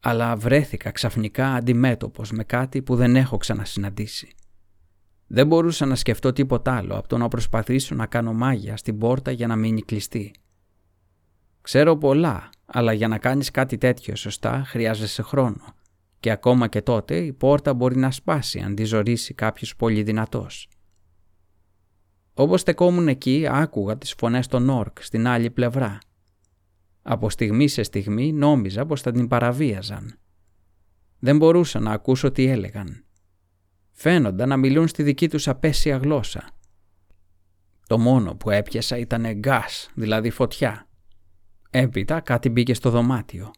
[0.08, 4.34] αλλά βρέθηκα ξαφνικά αντιμέτωπος με κάτι που δεν έχω ξανασυναντήσει.
[5.26, 9.30] Δεν μπορούσα να σκεφτώ τίποτα άλλο από το να προσπαθήσω να κάνω μάγια στην πόρτα
[9.30, 10.34] για να μείνει κλειστή.
[11.66, 15.74] Ξέρω πολλά, αλλά για να κάνεις κάτι τέτοιο σωστά χρειάζεσαι χρόνο
[16.20, 20.68] και ακόμα και τότε η πόρτα μπορεί να σπάσει αν τη ζωρίσει κάποιος πολύ δυνατός.
[22.34, 25.98] Όπως στεκόμουν εκεί άκουγα τις φωνές των όρκ στην άλλη πλευρά
[27.02, 30.18] από στιγμή σε στιγμή νόμιζα πως θα την παραβίαζαν.
[31.18, 33.04] Δεν μπορούσα να ακούσω τι έλεγαν.
[33.92, 36.50] Φαίνονταν να μιλούν στη δική τους απέσια γλώσσα.
[37.86, 40.86] Το μόνο που έπιασα ήταν γκάς, δηλαδή φωτιά.
[41.78, 43.50] Έπειτα κάτι μπήκε στο δωμάτιο.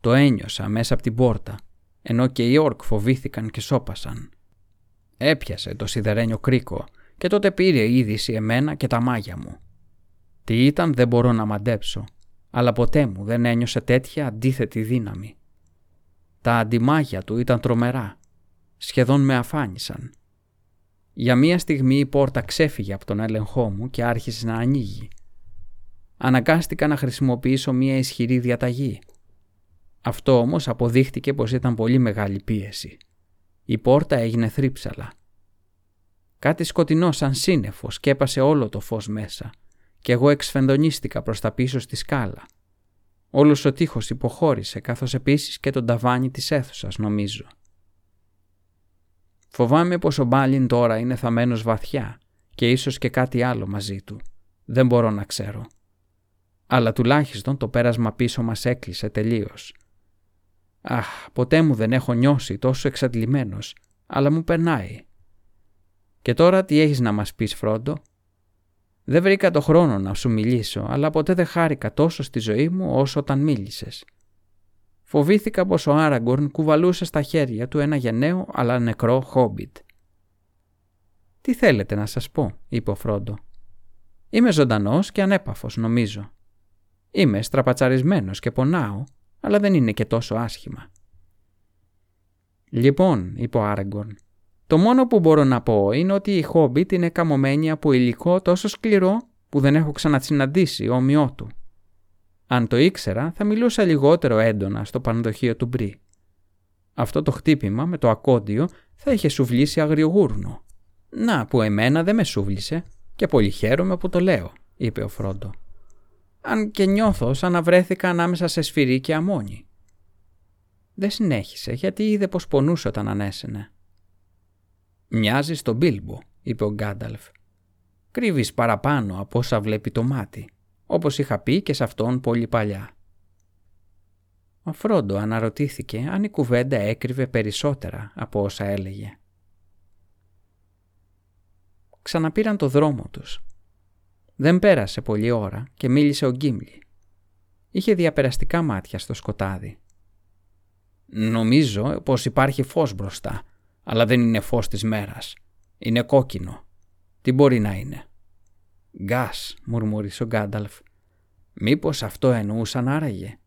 [0.00, 1.58] Το ένιωσα μέσα από την πόρτα,
[2.02, 4.30] ενώ και οι όρκ φοβήθηκαν και σώπασαν.
[5.16, 6.84] Έπιασε το σιδερένιο κρίκο
[7.16, 9.56] και τότε πήρε είδηση εμένα και τα μάγια μου.
[10.44, 12.04] Τι ήταν δεν μπορώ να μαντέψω
[12.50, 15.36] αλλά ποτέ μου δεν ένιωσε τέτοια αντίθετη δύναμη.
[16.40, 18.18] Τα αντιμάγια του ήταν τρομερά,
[18.76, 20.12] σχεδόν με αφάνισαν.
[21.12, 25.08] Για μία στιγμή η πόρτα ξέφυγε από τον έλεγχό μου και άρχισε να ανοίγει.
[26.24, 28.98] Αναγκάστηκα να χρησιμοποιήσω μία ισχυρή διαταγή.
[30.00, 32.96] Αυτό όμως αποδείχτηκε πως ήταν πολύ μεγάλη πίεση.
[33.64, 35.12] Η πόρτα έγινε θρύψαλα.
[36.38, 39.50] Κάτι σκοτεινό σαν σύννεφο σκέπασε όλο το φως μέσα
[40.00, 42.46] και εγώ εξφενδονίστηκα προς τα πίσω στη σκάλα.
[43.30, 47.46] Όλος ο τείχος υποχώρησε καθώς επίσης και το ταβάνι της αίθουσας νομίζω.
[49.48, 52.20] Φοβάμαι πως ο Μπάλιν τώρα είναι θαμένος βαθιά
[52.54, 54.20] και ίσως και κάτι άλλο μαζί του.
[54.64, 55.66] Δεν μπορώ να ξέρω.
[56.74, 59.74] Αλλά τουλάχιστον το πέρασμα πίσω μας έκλεισε τελείως.
[60.80, 65.04] Αχ, ποτέ μου δεν έχω νιώσει τόσο εξαντλημένος, αλλά μου περνάει.
[66.22, 67.94] Και τώρα τι έχεις να μας πεις Φρόντο,
[69.04, 72.94] δεν βρήκα το χρόνο να σου μιλήσω, αλλά ποτέ δεν χάρηκα τόσο στη ζωή μου
[72.94, 74.04] όσο όταν μίλησες.
[75.02, 79.76] Φοβήθηκα πως ο Άραγκορν κουβαλούσε στα χέρια του ένα γενναίο αλλά νεκρό χόμπιτ.
[81.40, 83.38] «Τι θέλετε να σας πω», είπε ο Φρόντο.
[84.30, 86.30] «Είμαι ζωντανός και ανέπαφος, νομίζω.
[87.14, 89.04] Είμαι στραπατσαρισμένος και πονάω,
[89.40, 90.90] αλλά δεν είναι και τόσο άσχημα».
[92.70, 94.16] «Λοιπόν», είπε ο Άραγκορν,
[94.66, 98.68] το μόνο που μπορώ να πω είναι ότι η Χόμπιτ είναι καμωμένη από υλικό τόσο
[98.68, 99.16] σκληρό
[99.48, 101.48] που δεν έχω ξανασυναντήσει όμοιό του.
[102.46, 106.00] Αν το ήξερα θα μιλούσα λιγότερο έντονα στο πανδοχείο του Μπρι.
[106.94, 110.64] Αυτό το χτύπημα με το ακόντιο θα είχε σουβλήσει αγριογούρνο.
[111.08, 112.84] Να που εμένα δεν με σούβλησε
[113.16, 115.50] και πολύ χαίρομαι που το λέω, είπε ο Φρόντο.
[116.44, 119.66] Αν και νιώθω σαν να βρέθηκα ανάμεσα σε σφυρί και αμόνι.
[120.94, 123.72] Δεν συνέχισε γιατί είδε πως πονούσε όταν ανέσαινε.
[125.08, 127.28] «Μοιάζεις στον Μπίλμπο», είπε ο Γκάνταλφ.
[128.10, 130.50] «Κρύβεις παραπάνω από όσα βλέπει το μάτι,
[130.86, 132.90] όπως είχα πει και σε αυτόν πολύ παλιά».
[134.62, 139.18] Ο Φρόντο αναρωτήθηκε αν η κουβέντα έκρυβε περισσότερα από όσα έλεγε.
[142.02, 143.44] Ξαναπήραν το δρόμο τους.
[144.42, 146.82] Δεν πέρασε πολλή ώρα και μίλησε ο Γκίμλι.
[147.70, 149.78] Είχε διαπεραστικά μάτια στο σκοτάδι.
[151.06, 153.42] «Νομίζω πως υπάρχει φως μπροστά,
[153.82, 155.34] αλλά δεν είναι φως της μέρας.
[155.78, 156.66] Είναι κόκκινο.
[157.20, 158.04] Τι μπορεί να είναι».
[159.02, 160.78] «Γκάς», μουρμούρισε ο Γκάνταλφ.
[161.52, 163.38] «Μήπως αυτό εννοούσαν άραγε»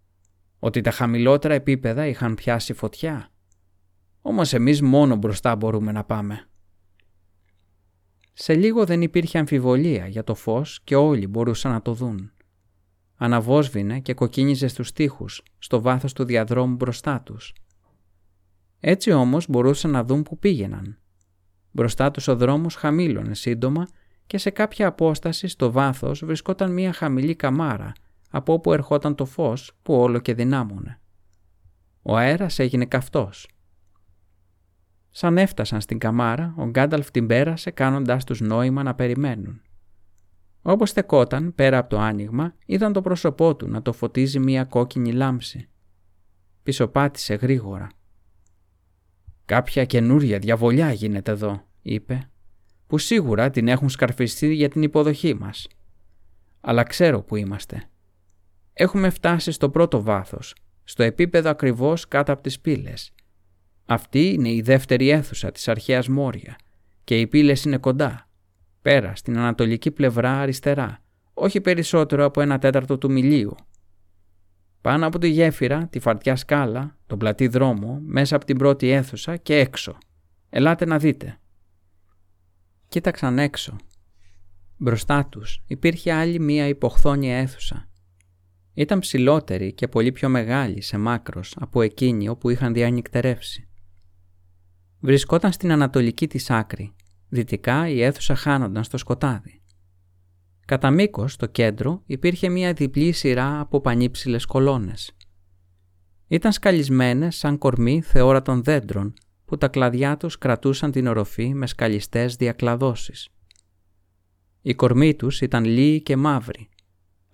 [0.59, 3.31] ότι τα χαμηλότερα επίπεδα είχαν πιάσει φωτιά.
[4.21, 6.49] Όμως εμείς μόνο μπροστά μπορούμε να πάμε.
[8.37, 12.31] Σε λίγο δεν υπήρχε αμφιβολία για το φως και όλοι μπορούσαν να το δουν.
[13.15, 17.53] Αναβόσβηνε και κοκκίνιζε στους τοίχους, στο βάθος του διαδρόμου μπροστά τους.
[18.79, 20.97] Έτσι όμως μπορούσαν να δουν που πήγαιναν.
[21.71, 23.87] Μπροστά τους ο δρόμος χαμήλωνε σύντομα
[24.27, 27.93] και σε κάποια απόσταση στο βάθος βρισκόταν μια χαμηλή καμάρα
[28.29, 30.99] από όπου ερχόταν το φως που όλο και δυνάμωνε.
[32.01, 33.47] Ο αέρας έγινε καυτός.
[35.17, 39.61] Σαν έφτασαν στην καμάρα, ο Γκάνταλφ την πέρασε κάνοντάς τους νόημα να περιμένουν.
[40.61, 45.11] Όπως στεκόταν πέρα από το άνοιγμα, είδαν το πρόσωπό του να το φωτίζει μία κόκκινη
[45.11, 45.69] λάμψη.
[46.63, 47.87] Πισωπάτησε γρήγορα.
[49.45, 52.29] «Κάποια καινούρια διαβολιά γίνεται εδώ», είπε,
[52.87, 55.67] «που σίγουρα την έχουν σκαρφιστεί για την υποδοχή μας.
[56.61, 57.89] Αλλά ξέρω που είμαστε.
[58.73, 63.14] Έχουμε φτάσει στο πρώτο βάθος, στο επίπεδο ακριβώς κάτω από τις πύλες.
[63.85, 66.55] Αυτή είναι η δεύτερη αίθουσα της αρχαίας Μόρια
[67.03, 68.29] και οι πύλες είναι κοντά,
[68.81, 70.99] πέρα στην ανατολική πλευρά αριστερά,
[71.33, 73.55] όχι περισσότερο από ένα τέταρτο του μιλίου.
[74.81, 79.37] Πάνω από τη γέφυρα, τη φαρτιά σκάλα, τον πλατή δρόμο, μέσα από την πρώτη αίθουσα
[79.37, 79.97] και έξω.
[80.49, 81.39] Ελάτε να δείτε.
[82.87, 83.75] Κοίταξαν έξω.
[84.77, 87.89] Μπροστά τους υπήρχε άλλη μία υποχθόνια αίθουσα
[88.75, 93.67] ήταν ψηλότερη και πολύ πιο μεγάλη σε μάκρος από εκείνη όπου είχαν διανυκτερεύσει.
[94.99, 96.95] Βρισκόταν στην ανατολική της άκρη,
[97.29, 99.61] δυτικά η αίθουσα χάνονταν στο σκοτάδι.
[100.65, 105.15] Κατά μήκος στο κέντρο υπήρχε μια διπλή σειρά από πανύψηλες κολόνες.
[106.27, 109.13] Ήταν σκαλισμένες σαν κορμί θεόρατων δέντρων
[109.45, 113.29] που τα κλαδιά τους κρατούσαν την οροφή με σκαλιστές διακλαδώσεις.
[114.61, 116.69] Οι κορμοί τους ήταν λίοι και μαύροι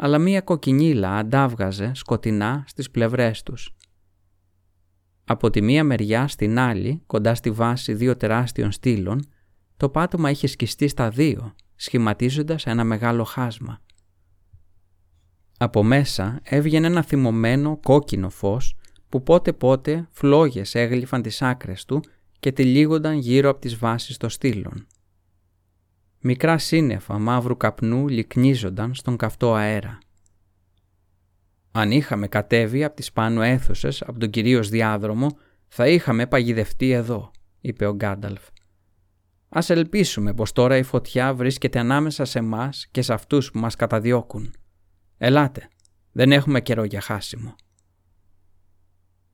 [0.04, 3.76] αλλά μία κοκκινίλα αντάβγαζε σκοτεινά στις πλευρές τους.
[5.32, 9.30] Από τη μία μεριά στην άλλη, κοντά στη βάση δύο τεράστιων στήλων,
[9.78, 13.82] το πάτωμα είχε σκιστεί στα δύο, σχηματίζοντας ένα μεγάλο χάσμα.
[15.58, 18.76] Από μέσα έβγαινε ένα θυμωμένο κόκκινο φως
[19.10, 22.04] που πότε πότε φλόγες έγλυφαν τις άκρες του
[22.39, 24.88] και τυλίγονταν γύρω από τις βάσεις των στήλων.
[26.20, 29.98] Μικρά σύννεφα μαύρου καπνού λυκνίζονταν στον καυτό αέρα.
[31.71, 37.31] Αν είχαμε κατέβει από τις πάνω αίθουσες από τον κυρίως διάδρομο, θα είχαμε παγιδευτεί εδώ,
[37.62, 38.41] είπε ο Γκάνταλφ.
[39.49, 43.75] Ας ελπίσουμε πως τώρα η φωτιά βρίσκεται ανάμεσα σε εμάς και σε αυτούς που μας
[43.75, 44.53] καταδιώκουν.
[45.17, 45.67] Ελάτε,
[46.12, 47.55] δεν έχουμε καιρό για χάσιμο.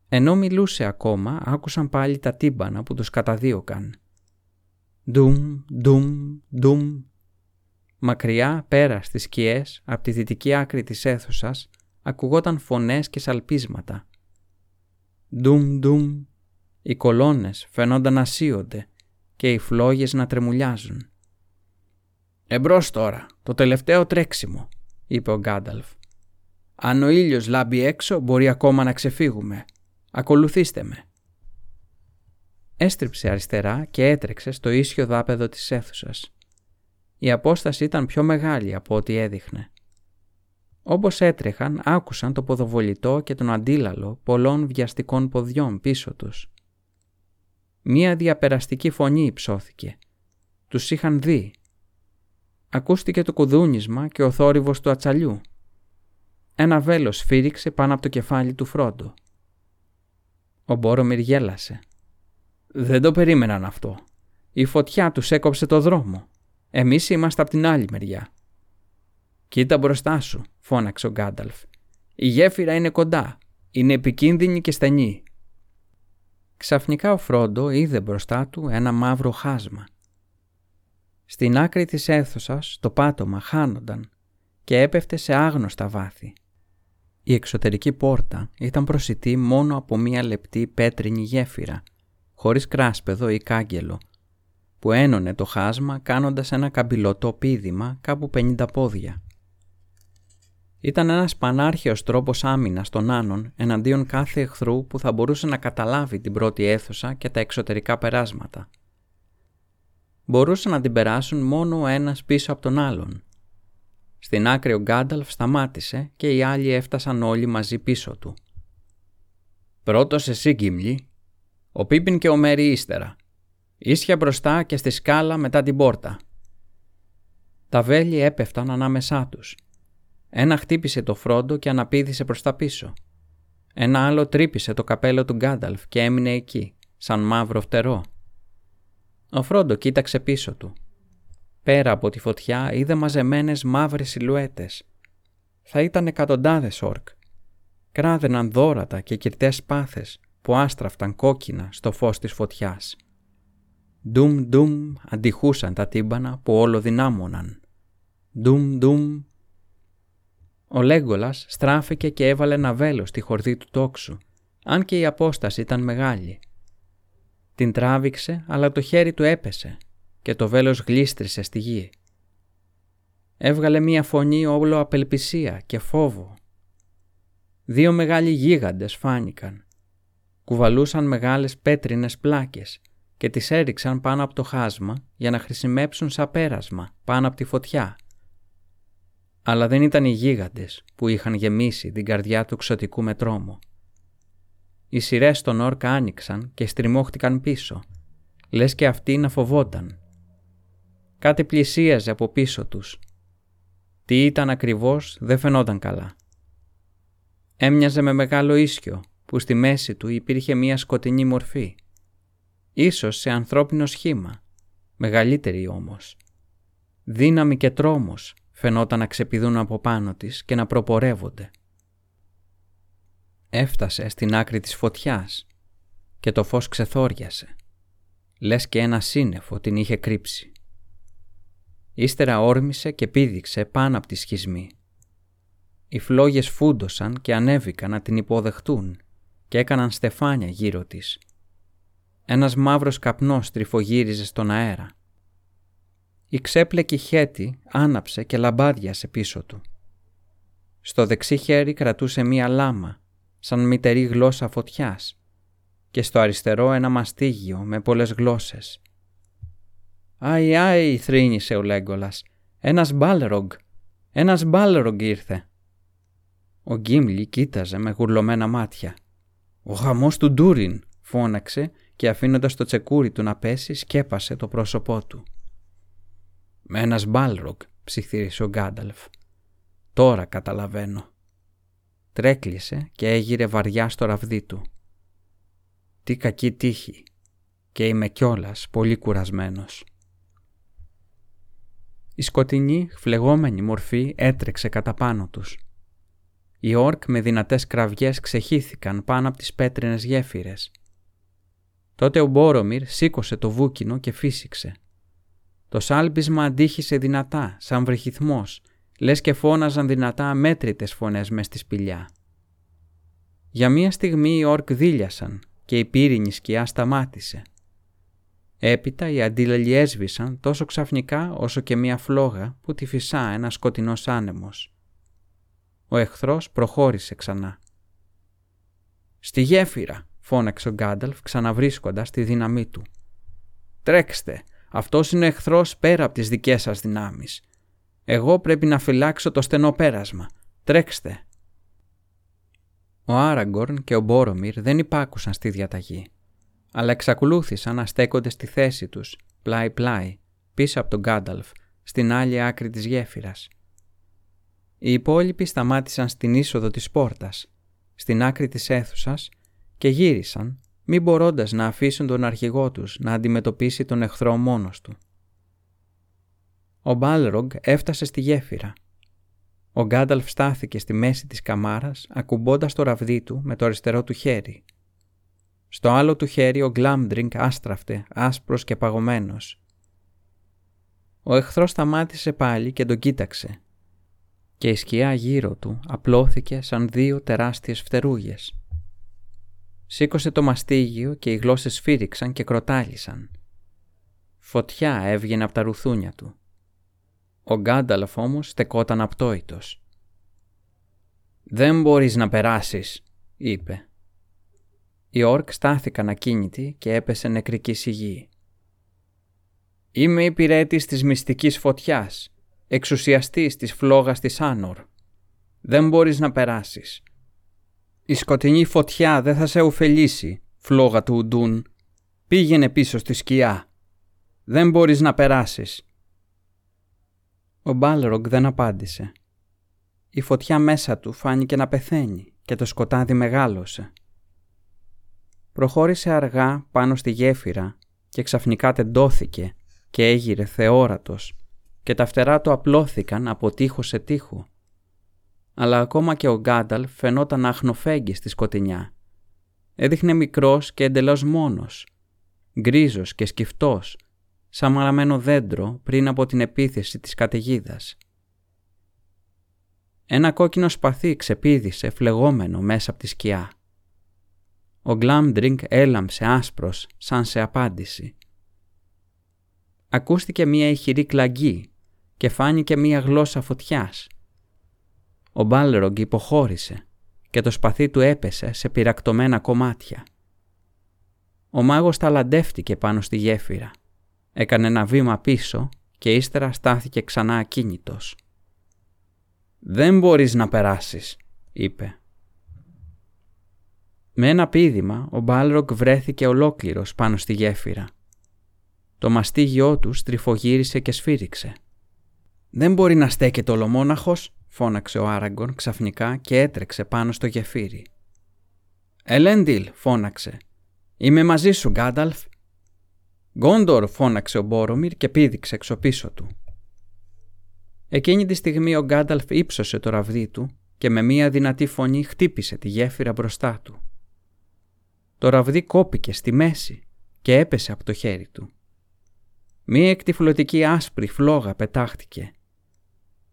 [0.10, 4.00] Ενώ μιλούσε ακόμα, άκουσαν πάλι τα τύμπανα που τους καταδίωκαν.
[5.12, 7.02] Ντουμ, ντουμ, ντουμ.
[8.00, 11.69] Μακριά, πέρα στις σκιές, από τη δυτική άκρη της αίθουσας,
[12.08, 14.08] ακουγόταν φωνές και σαλπίσματα.
[15.36, 16.24] Ντουμ, ντουμ.
[16.82, 18.88] Οι κολόνες φαινόνταν να σύονται
[19.36, 21.10] και οι φλόγες να τρεμουλιάζουν.
[22.48, 24.70] «Εμπρός τώρα, το τελευταίο τρέξιμο»,
[25.08, 25.86] είπε ο Γκάνταλφ.
[26.76, 29.65] «Αν ο ήλιος λάμπει έξω, μπορεί ακόμα να ξεφύγουμε.
[30.12, 31.04] Ακολουθήστε με».
[32.78, 36.34] Έστριψε αριστερά και έτρεξε στο ίσιο δάπεδο της αίθουσας.
[37.17, 39.72] Η απόσταση ήταν πιο μεγάλη από ό,τι έδειχνε.
[40.89, 46.52] Όπως έτρεχαν, άκουσαν το ποδοβολητό και τον αντίλαλο πολλών βιαστικών ποδιών πίσω τους.
[47.82, 49.97] Μία διαπεραστική φωνή υψώθηκε.
[50.67, 51.54] Τους είχαν δει.
[52.69, 55.41] Ακούστηκε το κουδούνισμα και ο θόρυβος του ατσαλιού.
[56.56, 59.13] Ένα βέλος φύριξε πάνω από το κεφάλι του Φρόντο.
[60.65, 61.80] Ο Μπόρομιρ γέλασε.
[62.67, 64.00] Δεν το περίμεναν αυτό.
[64.52, 66.28] Η φωτιά τους έκοψε το δρόμο.
[66.69, 68.32] Εμείς είμαστε από την άλλη μεριά.
[69.47, 71.64] «Κοίτα μπροστά σου», φώναξε ο Γκάνταλφ.
[72.16, 73.38] «Η γέφυρα είναι κοντά.
[73.72, 75.24] Είναι επικίνδυνη και στενή».
[76.58, 79.86] Ξαφνικά ο Φρόντο είδε μπροστά του ένα μαύρο χάσμα.
[81.26, 84.10] Στην άκρη της αίθουσας το πάτωμα χάνονταν
[84.64, 86.34] και έπεφτε σε άγνωστα βάθη.
[87.24, 91.84] Η εξωτερική πόρτα ήταν προσιτή μόνο από μία λεπτή πέτρινη γέφυρα,
[92.34, 93.98] χωρίς κράσπεδο ή κάγκελο,
[94.80, 99.22] που ένωνε το χάσμα κάνοντας ένα καμπυλωτό πίδημα κάπου 50 πόδια.
[100.88, 106.19] Ήταν ένας πανάρχαιος τρόπος άμυνας των Άνων εναντίον κάθε εχθρού που θα μπορούσε να καταλάβει
[106.19, 108.69] την πρώτη αίθουσα και τα εξωτερικά περάσματα.
[110.26, 113.23] Μπορούσαν να την περάσουν μόνο ο ένας πίσω από τον άλλον.
[114.19, 118.34] Στην άκρη ο Γκάνταλφ σταμάτησε και οι άλλοι έφτασαν όλοι μαζί πίσω του.
[119.84, 121.08] «Πρώτος εσύ, Γκίμλι.
[121.71, 123.15] Ο Πίπιν και ο Μέρι ύστερα.
[123.78, 126.19] Ίσια μπροστά και στη σκάλα μετά την πόρτα».
[127.69, 129.56] Τα βέλη έπεφταν ανάμεσά τους
[130.30, 132.94] ένα χτύπησε το Φρόντο και αναπήδησε προς τα πίσω.
[133.74, 138.04] Ένα άλλο τρύπησε το καπέλο του Γκάνταλφ και έμεινε εκεί, σαν μαύρο φτερό.
[139.32, 140.74] Ο Φρόντο κοίταξε πίσω του.
[141.63, 144.84] Πέρα από τη φωτιά είδε μαζεμένες μαύρες σιλουέτες.
[145.62, 147.08] Θα ήταν εκατοντάδες όρκ.
[147.92, 152.96] Κράδεναν δόρατα και κυρτές πάθες που άστραφταν κόκκινα στο φως της φωτιάς.
[154.10, 157.62] Ντουμ ντουμ αντιχούσαν τα τύμπανα που όλο δυνάμωναν.
[158.40, 159.22] Ντουμ ντουμ
[160.68, 164.18] ο Λέγκολας στράφηκε και έβαλε ένα βέλος στη χορδή του τόξου,
[164.66, 166.40] αν και η απόσταση ήταν μεγάλη.
[167.56, 169.78] Την τράβηξε, αλλά το χέρι του έπεσε
[170.22, 171.90] και το βέλος γλίστρισε στη γη.
[173.38, 176.34] Έβγαλε μία φωνή όλο απελπισία και φόβο.
[177.66, 179.66] Δύο μεγάλοι γίγαντες φάνηκαν.
[180.44, 182.82] Κουβαλούσαν μεγάλες πέτρινες πλάκες
[183.18, 187.44] και τις έριξαν πάνω από το χάσμα για να χρησιμεύσουν σαν πέρασμα πάνω από τη
[187.44, 187.96] φωτιά
[189.50, 193.60] αλλά δεν ήταν οι γίγαντες που είχαν γεμίσει την καρδιά του ξωτικού με τρόμο.
[194.90, 197.84] Οι σειρές των όρκα άνοιξαν και στριμώχτηκαν πίσω,
[198.50, 200.00] λες και αυτοί να φοβόταν.
[201.20, 203.00] Κάτι πλησίαζε από πίσω τους.
[204.06, 206.16] Τι ήταν ακριβώς δεν φαινόταν καλά.
[207.58, 211.76] Έμοιαζε με μεγάλο ίσιο που στη μέση του υπήρχε μία σκοτεινή μορφή.
[212.74, 214.44] Ίσως σε ανθρώπινο σχήμα,
[214.96, 216.18] μεγαλύτερη όμως.
[217.04, 221.52] Δύναμη και τρόμος φαινόταν να ξεπηδούν από πάνω της και να προπορεύονται.
[223.50, 225.48] Έφτασε στην άκρη της φωτιάς
[226.20, 227.56] και το φως ξεθόριασε,
[228.39, 230.52] λες και ένα σύννεφο την είχε κρύψει.
[231.93, 234.70] Ύστερα όρμησε και πήδηξε πάνω από τη σχισμή.
[235.88, 238.98] Οι φλόγες φούντωσαν και ανέβηκαν να την υποδεχτούν
[239.48, 241.20] και έκαναν στεφάνια γύρω της.
[242.26, 244.97] Ένας μαύρος καπνός τρυφογύριζε στον αέρα
[246.30, 249.62] η ξέπλεκη χέτη άναψε και λαμπάδιασε πίσω του.
[250.82, 253.02] Στο δεξί χέρι κρατούσε μία λάμα,
[253.40, 255.20] σαν μητερή γλώσσα φωτιάς
[255.92, 258.82] και στο αριστερό ένα μαστίγιο με πολλές γλώσσες.
[260.18, 262.24] «Άι, άι», θρύνησε ο Λέγκολας.
[262.60, 263.52] «Ένας μπάλρογκ!
[264.12, 265.48] Ένας μπάλρογκ ήρθε!»
[266.63, 268.96] Ο Γκίμλι κοίταζε με γουρλωμένα μάτια.
[269.63, 275.06] «Ο χαμός του Ντούριν», φώναξε και αφήνοντας το τσεκούρι του να πέσει σκέπασε το πρόσωπό
[275.06, 275.24] του.
[276.70, 279.06] Με ένας μπάλροκ, ψιθύρισε ο Γκάνταλφ.
[279.94, 281.12] Τώρα καταλαβαίνω.
[282.14, 284.62] Τρέκλεισε και έγειρε βαριά στο ραβδί του.
[286.04, 287.04] Τι κακή τύχη
[287.72, 289.86] και είμαι κιόλας πολύ κουρασμένος.
[292.16, 295.58] Η σκοτεινή, φλεγόμενη μορφή έτρεξε κατά πάνω τους.
[296.60, 300.72] Οι όρκ με δυνατές κραυγές ξεχύθηκαν πάνω από τις πέτρινες γέφυρες.
[301.96, 304.74] Τότε ο Μπόρομιρ σήκωσε το βούκινο και φύσηξε.
[305.70, 308.62] Το σάλπισμα αντίχησε δυνατά, σαν βρεχυθμός,
[309.00, 312.10] λες και φώναζαν δυνατά αμέτρητες φωνές μες στη σπηλιά.
[313.52, 317.42] Για μία στιγμή οι όρκ δίλιασαν και η πύρινη σκιά σταμάτησε.
[318.60, 324.08] Έπειτα οι αντίλαλοι έσβησαν τόσο ξαφνικά όσο και μία φλόγα που τη φυσά ένας σκοτεινός
[324.08, 324.74] άνεμος.
[325.88, 327.60] Ο εχθρός προχώρησε ξανά.
[329.20, 332.82] «Στη γέφυρα», φώναξε ο Γκάνταλφ ξαναβρίσκοντας τη δύναμή του.
[333.84, 337.42] «Τρέξτε, αυτός είναι ο εχθρός πέρα από τις δικές σας δυνάμεις.
[338.06, 340.28] Εγώ πρέπει να φυλάξω το στενό πέρασμα.
[340.63, 341.26] Τρέξτε.
[343.06, 346.08] Ο Άραγκορν και ο Μπόρομιρ δεν υπάκουσαν στη διαταγή,
[346.72, 350.18] αλλά εξακολούθησαν να στέκονται στη θέση τους, πλάι-πλάι,
[350.54, 351.52] πίσω από τον Γκάνταλφ,
[351.84, 353.48] στην άλλη άκρη της γέφυρας.
[354.78, 357.52] Οι υπόλοιποι σταμάτησαν στην είσοδο της πόρτας,
[357.96, 359.30] στην άκρη της αίθουσας
[359.78, 364.94] και γύρισαν μη μπορώντας να αφήσουν τον αρχηγό τους να αντιμετωπίσει τον εχθρό μόνος του.
[366.81, 368.73] Ο Μπάλρογκ έφτασε στη γέφυρα.
[369.73, 374.13] Ο Γκάνταλφ στάθηκε στη μέση της καμάρας ακουμπώντας το ραβδί του με το αριστερό του
[374.13, 374.63] χέρι.
[375.67, 379.62] Στο άλλο του χέρι ο Γκλάμντρινγκ άστραφτε, άσπρος και παγωμένος.
[381.23, 383.62] Ο εχθρός σταμάτησε πάλι και τον κοίταξε
[384.58, 388.56] και η σκιά γύρω του απλώθηκε σαν δύο τεράστιες φτερούγες.
[389.88, 393.31] Σήκωσε το μαστίγιο και οι γλώσσες σφύριξαν και κροτάλισαν.
[394.40, 396.35] Φωτιά έβγαινε από τα ρουθούνια του.
[397.44, 399.81] Ο Γκάνταλφ όμως στεκόταν απτόητος.
[401.44, 403.04] «Δεν μπορείς να περάσεις»,
[403.38, 403.90] είπε.
[405.10, 408.29] Οι όρκ στάθηκαν ακίνητοι και έπεσε νεκρική σιγή.
[409.92, 412.31] «Είμαι υπηρέτης της μυστικής φωτιάς»,
[412.67, 414.85] εξουσιαστής της φλόγας της Άνορ.
[415.62, 417.02] Δεν μπορείς να περάσεις.
[418.10, 421.68] Η σκοτεινή φωτιά δεν θα σε ωφελήσει, φλόγα του Ουντούν.
[422.28, 423.70] Πήγαινε πίσω στη σκιά.
[424.44, 425.88] Δεν μπορείς να περάσεις.
[427.62, 429.12] Ο Μπάλρογκ δεν απάντησε.
[430.10, 433.94] Η φωτιά μέσα του φάνηκε να πεθαίνει και το σκοτάδι μεγάλωσε.
[435.52, 437.78] Προχώρησε αργά πάνω στη γέφυρα
[438.10, 439.56] και ξαφνικά τεντώθηκε
[439.90, 441.36] και έγειρε θεόρατος
[441.84, 444.48] και τα φτερά του απλώθηκαν από τείχο σε τείχο.
[445.60, 448.94] Αλλά ακόμα και ο Γκάνταλ φαινόταν αχνοφέγγι στη σκοτεινιά.
[449.76, 451.88] Έδειχνε μικρός και εντελώς μόνος,
[452.60, 453.98] γκρίζος και σκυφτός,
[454.50, 457.98] σαν μαραμένο δέντρο πριν από την επίθεση της καταιγίδας.
[460.06, 463.52] Ένα κόκκινο σπαθί ξεπήδησε φλεγόμενο μέσα από τη σκιά.
[464.82, 468.16] Ο Γκλάμντριγκ έλαμψε άσπρος σαν σε απάντηση.
[469.90, 471.72] Ακούστηκε μία ηχηρή κλαγκή
[472.18, 474.08] και φάνηκε μία γλώσσα φωτιάς.
[475.40, 476.88] Ο Μπάλρογκ υποχώρησε
[477.29, 480.04] και το σπαθί του έπεσε σε πυρακτωμένα κομμάτια.
[481.50, 483.71] Ο μάγος ταλαντεύτηκε πάνω στη γέφυρα.
[484.33, 488.15] Έκανε ένα βήμα πίσω και ύστερα στάθηκε ξανά ακίνητος.
[489.60, 491.17] «Δεν μπορείς να περάσεις»,
[491.54, 492.00] είπε.
[494.13, 497.88] Με ένα πίδημα ο Μπάλρογκ βρέθηκε ολόκληρος πάνω στη γέφυρα.
[498.98, 501.54] Το μαστίγιό του στριφογύρισε και σφύριξε.
[502.50, 507.85] «Δεν μπορεί να στέκεται ολομόναχος», φώναξε ο Άραγκον ξαφνικά και έτρεξε πάνω στο γεφύρι.
[509.04, 510.37] «Ελέντιλ», φώναξε.
[510.98, 512.23] «Είμαι μαζί σου, Γκάνταλφ».
[513.37, 516.27] «Γκόντορ», φώναξε ο Μπόρομιρ και πήδηξε εξωπίσω του.
[517.89, 522.58] Εκείνη τη στιγμή ο Γκάνταλφ ύψωσε το ραβδί του και με μία δυνατή φωνή χτύπησε
[522.58, 523.81] τη γέφυρα μπροστά του.
[525.17, 526.81] Το ραβδί κόπηκε στη μέση
[527.21, 528.50] και έπεσε από το χέρι του.
[529.63, 532.31] Μία εκτιφλωτική άσπρη φλόγα πετάχτηκε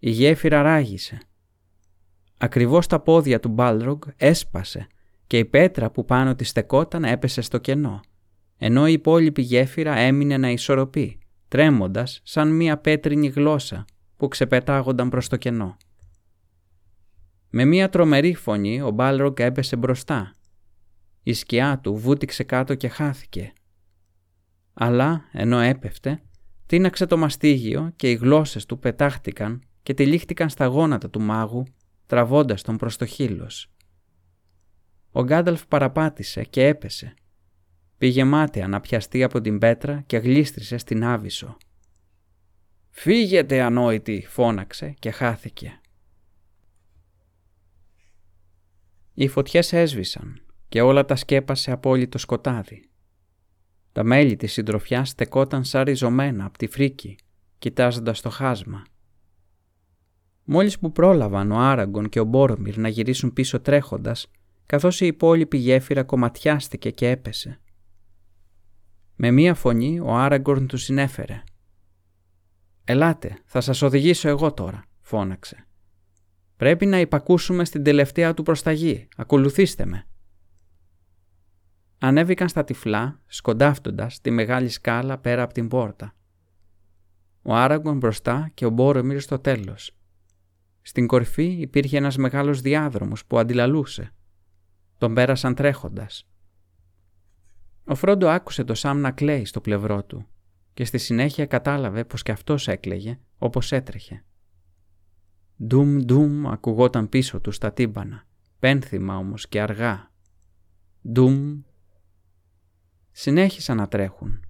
[0.07, 1.19] η γέφυρα ράγισε.
[2.39, 4.87] Ακριβώς τα πόδια του Μπάλρογκ έσπασε
[5.27, 8.01] και η πέτρα που πάνω τη στεκόταν έπεσε στο κενό,
[8.57, 13.85] ενώ η υπόλοιπη γέφυρα έμεινε να ισορροπεί, τρέμοντας σαν μία πέτρινη γλώσσα
[14.17, 15.77] που ξεπετάγονταν προς το κενό.
[17.51, 20.35] Με μία τρομερή φωνή ο Μπάλρογκ έπεσε μπροστά.
[21.23, 23.53] Η σκιά του βούτυξε κάτω και χάθηκε.
[24.75, 26.23] Αλλά, ενώ έπεφτε,
[26.67, 31.65] τίναξε το μαστίγιο και οι γλώσσες του πετάχτηκαν και τυλίχτηκαν στα γόνατα του μάγου,
[32.07, 33.71] τραβώντας τον προς το χείλος.
[35.11, 37.15] Ο Γκάνταλφ παραπάτησε και έπεσε.
[37.99, 41.57] Πήγε μάταια να πιαστεί από την πέτρα και γλίστρισε στην Άβυσσο.
[42.91, 45.81] «Φύγετε ανόητη» φώναξε και χάθηκε.
[49.15, 52.89] Οι φωτιές έσβησαν και όλα τα σκέπασε απόλυτο σκοτάδι.
[53.93, 57.17] Τα μέλη της συντροφιάς στεκόταν σαν ριζωμένα από τη φρίκη,
[57.59, 58.83] κοιτάζοντας το χάσμα.
[60.45, 64.31] Μόλις που πρόλαβαν ο Άραγκον και ο Μπόρομιρ να γυρίσουν πίσω τρέχοντας,
[64.67, 67.61] καθώς η υπόλοιπη γέφυρα κομματιάστηκε και έπεσε.
[69.15, 71.43] Με μία φωνή ο Άραγκορν του συνέφερε.
[72.85, 75.67] «Ελάτε, θα σας οδηγήσω εγώ τώρα», φώναξε.
[76.57, 79.09] «Πρέπει να υπακούσουμε στην τελευταία του προσταγή.
[79.17, 80.07] Ακολουθήστε με».
[81.99, 86.15] Ανέβηκαν στα τυφλά, σκοντάφτοντας τη μεγάλη σκάλα πέρα από την πόρτα.
[87.43, 89.97] Ο Άραγκον μπροστά και ο Μπόρομιρ στο τέλος.
[90.87, 94.15] Στην κορφή υπήρχε ένας μεγάλος διάδρομος που αντιλαλούσε.
[94.99, 96.29] Τον πέρασαν τρέχοντας.
[97.85, 100.27] Ο Φρόντο άκουσε το Σάμ να κλαίει στο πλευρό του
[100.75, 104.25] και στη συνέχεια κατάλαβε πως και αυτός έκλαιγε όπως έτρεχε.
[105.65, 108.27] Ντουμ ντουμ ακουγόταν πίσω του στα τύμπανα,
[108.59, 110.11] πένθυμα όμως και αργά.
[111.09, 111.61] Ντουμ.
[113.11, 114.45] Συνέχισαν να τρέχουν.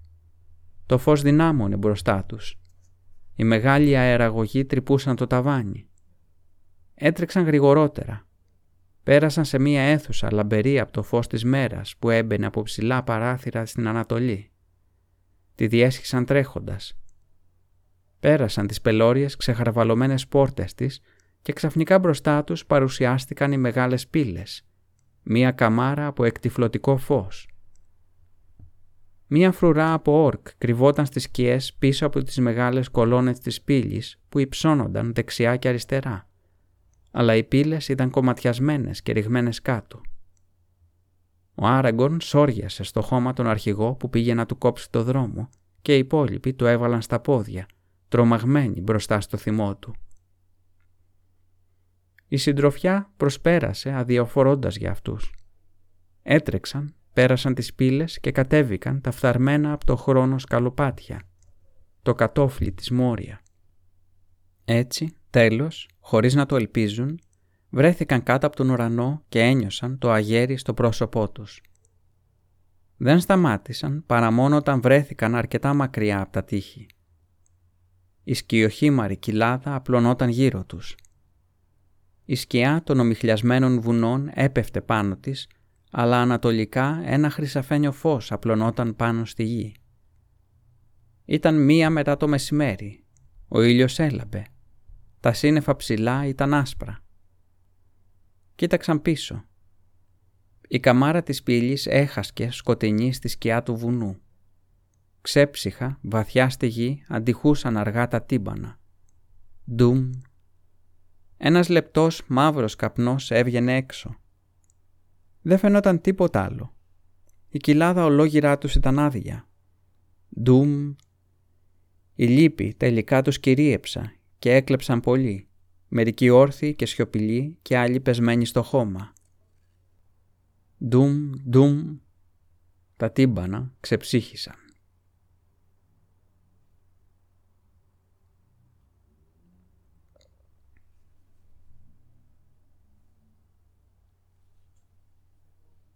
[0.85, 2.59] Το φως δυνάμωνε μπροστά τους.
[3.35, 5.89] Οι μεγάλοι αεραγωγοί τρυπούσαν το ταβάνι.
[6.95, 8.27] Έτρεξαν γρηγορότερα.
[9.03, 13.65] Πέρασαν σε μία αίθουσα λαμπερή από το φως της μέρας που έμπαινε από ψηλά παράθυρα
[13.65, 14.51] στην Ανατολή.
[15.55, 16.97] Τη διέσχισαν τρέχοντας.
[18.19, 21.01] Πέρασαν τις πελώριες ξεχαρβαλωμένες πόρτες της
[21.41, 24.65] και ξαφνικά μπροστά τους παρουσιάστηκαν οι μεγάλες πύλες.
[25.23, 27.47] Μία καμάρα από εκτιφλωτικό φως.
[29.27, 34.39] Μία φρουρά από όρκ κρυβόταν στις σκιές πίσω από τις μεγάλες κολόνες της πύλης που
[34.39, 36.24] υψώνονταν δεξιά και αριστερά.
[37.17, 40.01] Αλλά οι πύλες ήταν κομματιασμένες και ρηγμένες κάτω.
[41.55, 45.49] Ο Άραγκον σόριασε στο χώμα τον αρχηγό που πήγε να του κόψει το δρόμο
[45.81, 47.65] και οι υπόλοιποι του έβαλαν στα πόδια,
[48.07, 49.95] τρομαγμένοι μπροστά στο θυμό του.
[52.27, 55.33] Η συντροφιά προσπέρασε αδιαφορώντας για αυτούς.
[56.21, 61.21] Έτρεξαν, πέρασαν τις πύλες και κατέβηκαν τα φθαρμένα από το χρόνο σκαλοπάτια,
[62.01, 63.41] το κατόφλι της Μόρια.
[64.65, 67.19] Έτσι, τέλος, χωρίς να το ελπίζουν,
[67.69, 71.61] βρέθηκαν κάτω από τον ουρανό και ένιωσαν το αγέρι στο πρόσωπό τους.
[72.97, 76.87] Δεν σταμάτησαν παρά μόνο όταν βρέθηκαν αρκετά μακριά από τα τείχη.
[78.23, 80.95] Η σκιοχήμαρη κοιλάδα απλωνόταν γύρω τους.
[82.25, 85.47] Η σκιά των ομιχλιασμένων βουνών έπεφτε πάνω της,
[85.91, 89.73] αλλά ανατολικά ένα χρυσαφένιο φως απλωνόταν πάνω στη γη.
[91.25, 93.03] Ήταν μία μετά το μεσημέρι.
[93.47, 94.45] Ο ήλιος έλαμπε.
[95.25, 97.03] Τα σύννεφα ψηλά ήταν άσπρα.
[98.55, 99.45] Κοίταξαν πίσω.
[100.67, 104.17] Η καμάρα της πύλης έχασκε σκοτεινή στη σκιά του βουνού.
[105.21, 108.79] Ξέψυχα, βαθιά στη γη, αντιχούσαν αργά τα τύμπανα.
[109.71, 110.09] Ντουμ.
[111.37, 114.15] Ένας λεπτός μαύρος καπνός έβγαινε έξω.
[115.41, 116.75] Δεν φαινόταν τίποτα άλλο.
[117.49, 119.47] Η κοιλάδα ολόγυρά τους ήταν άδεια.
[120.41, 120.93] Ντουμ.
[122.15, 125.47] Η λύπη τελικά τους κυρίεψα και έκλεψαν πολύ
[125.87, 129.13] μερικοί όρθιοι και σιωπηλοί και άλλοι πεσμένοι στο χώμα.
[130.87, 131.97] Ντουμ, ντουμ,
[132.97, 134.64] τα τύμπανα ξεψύχησαν.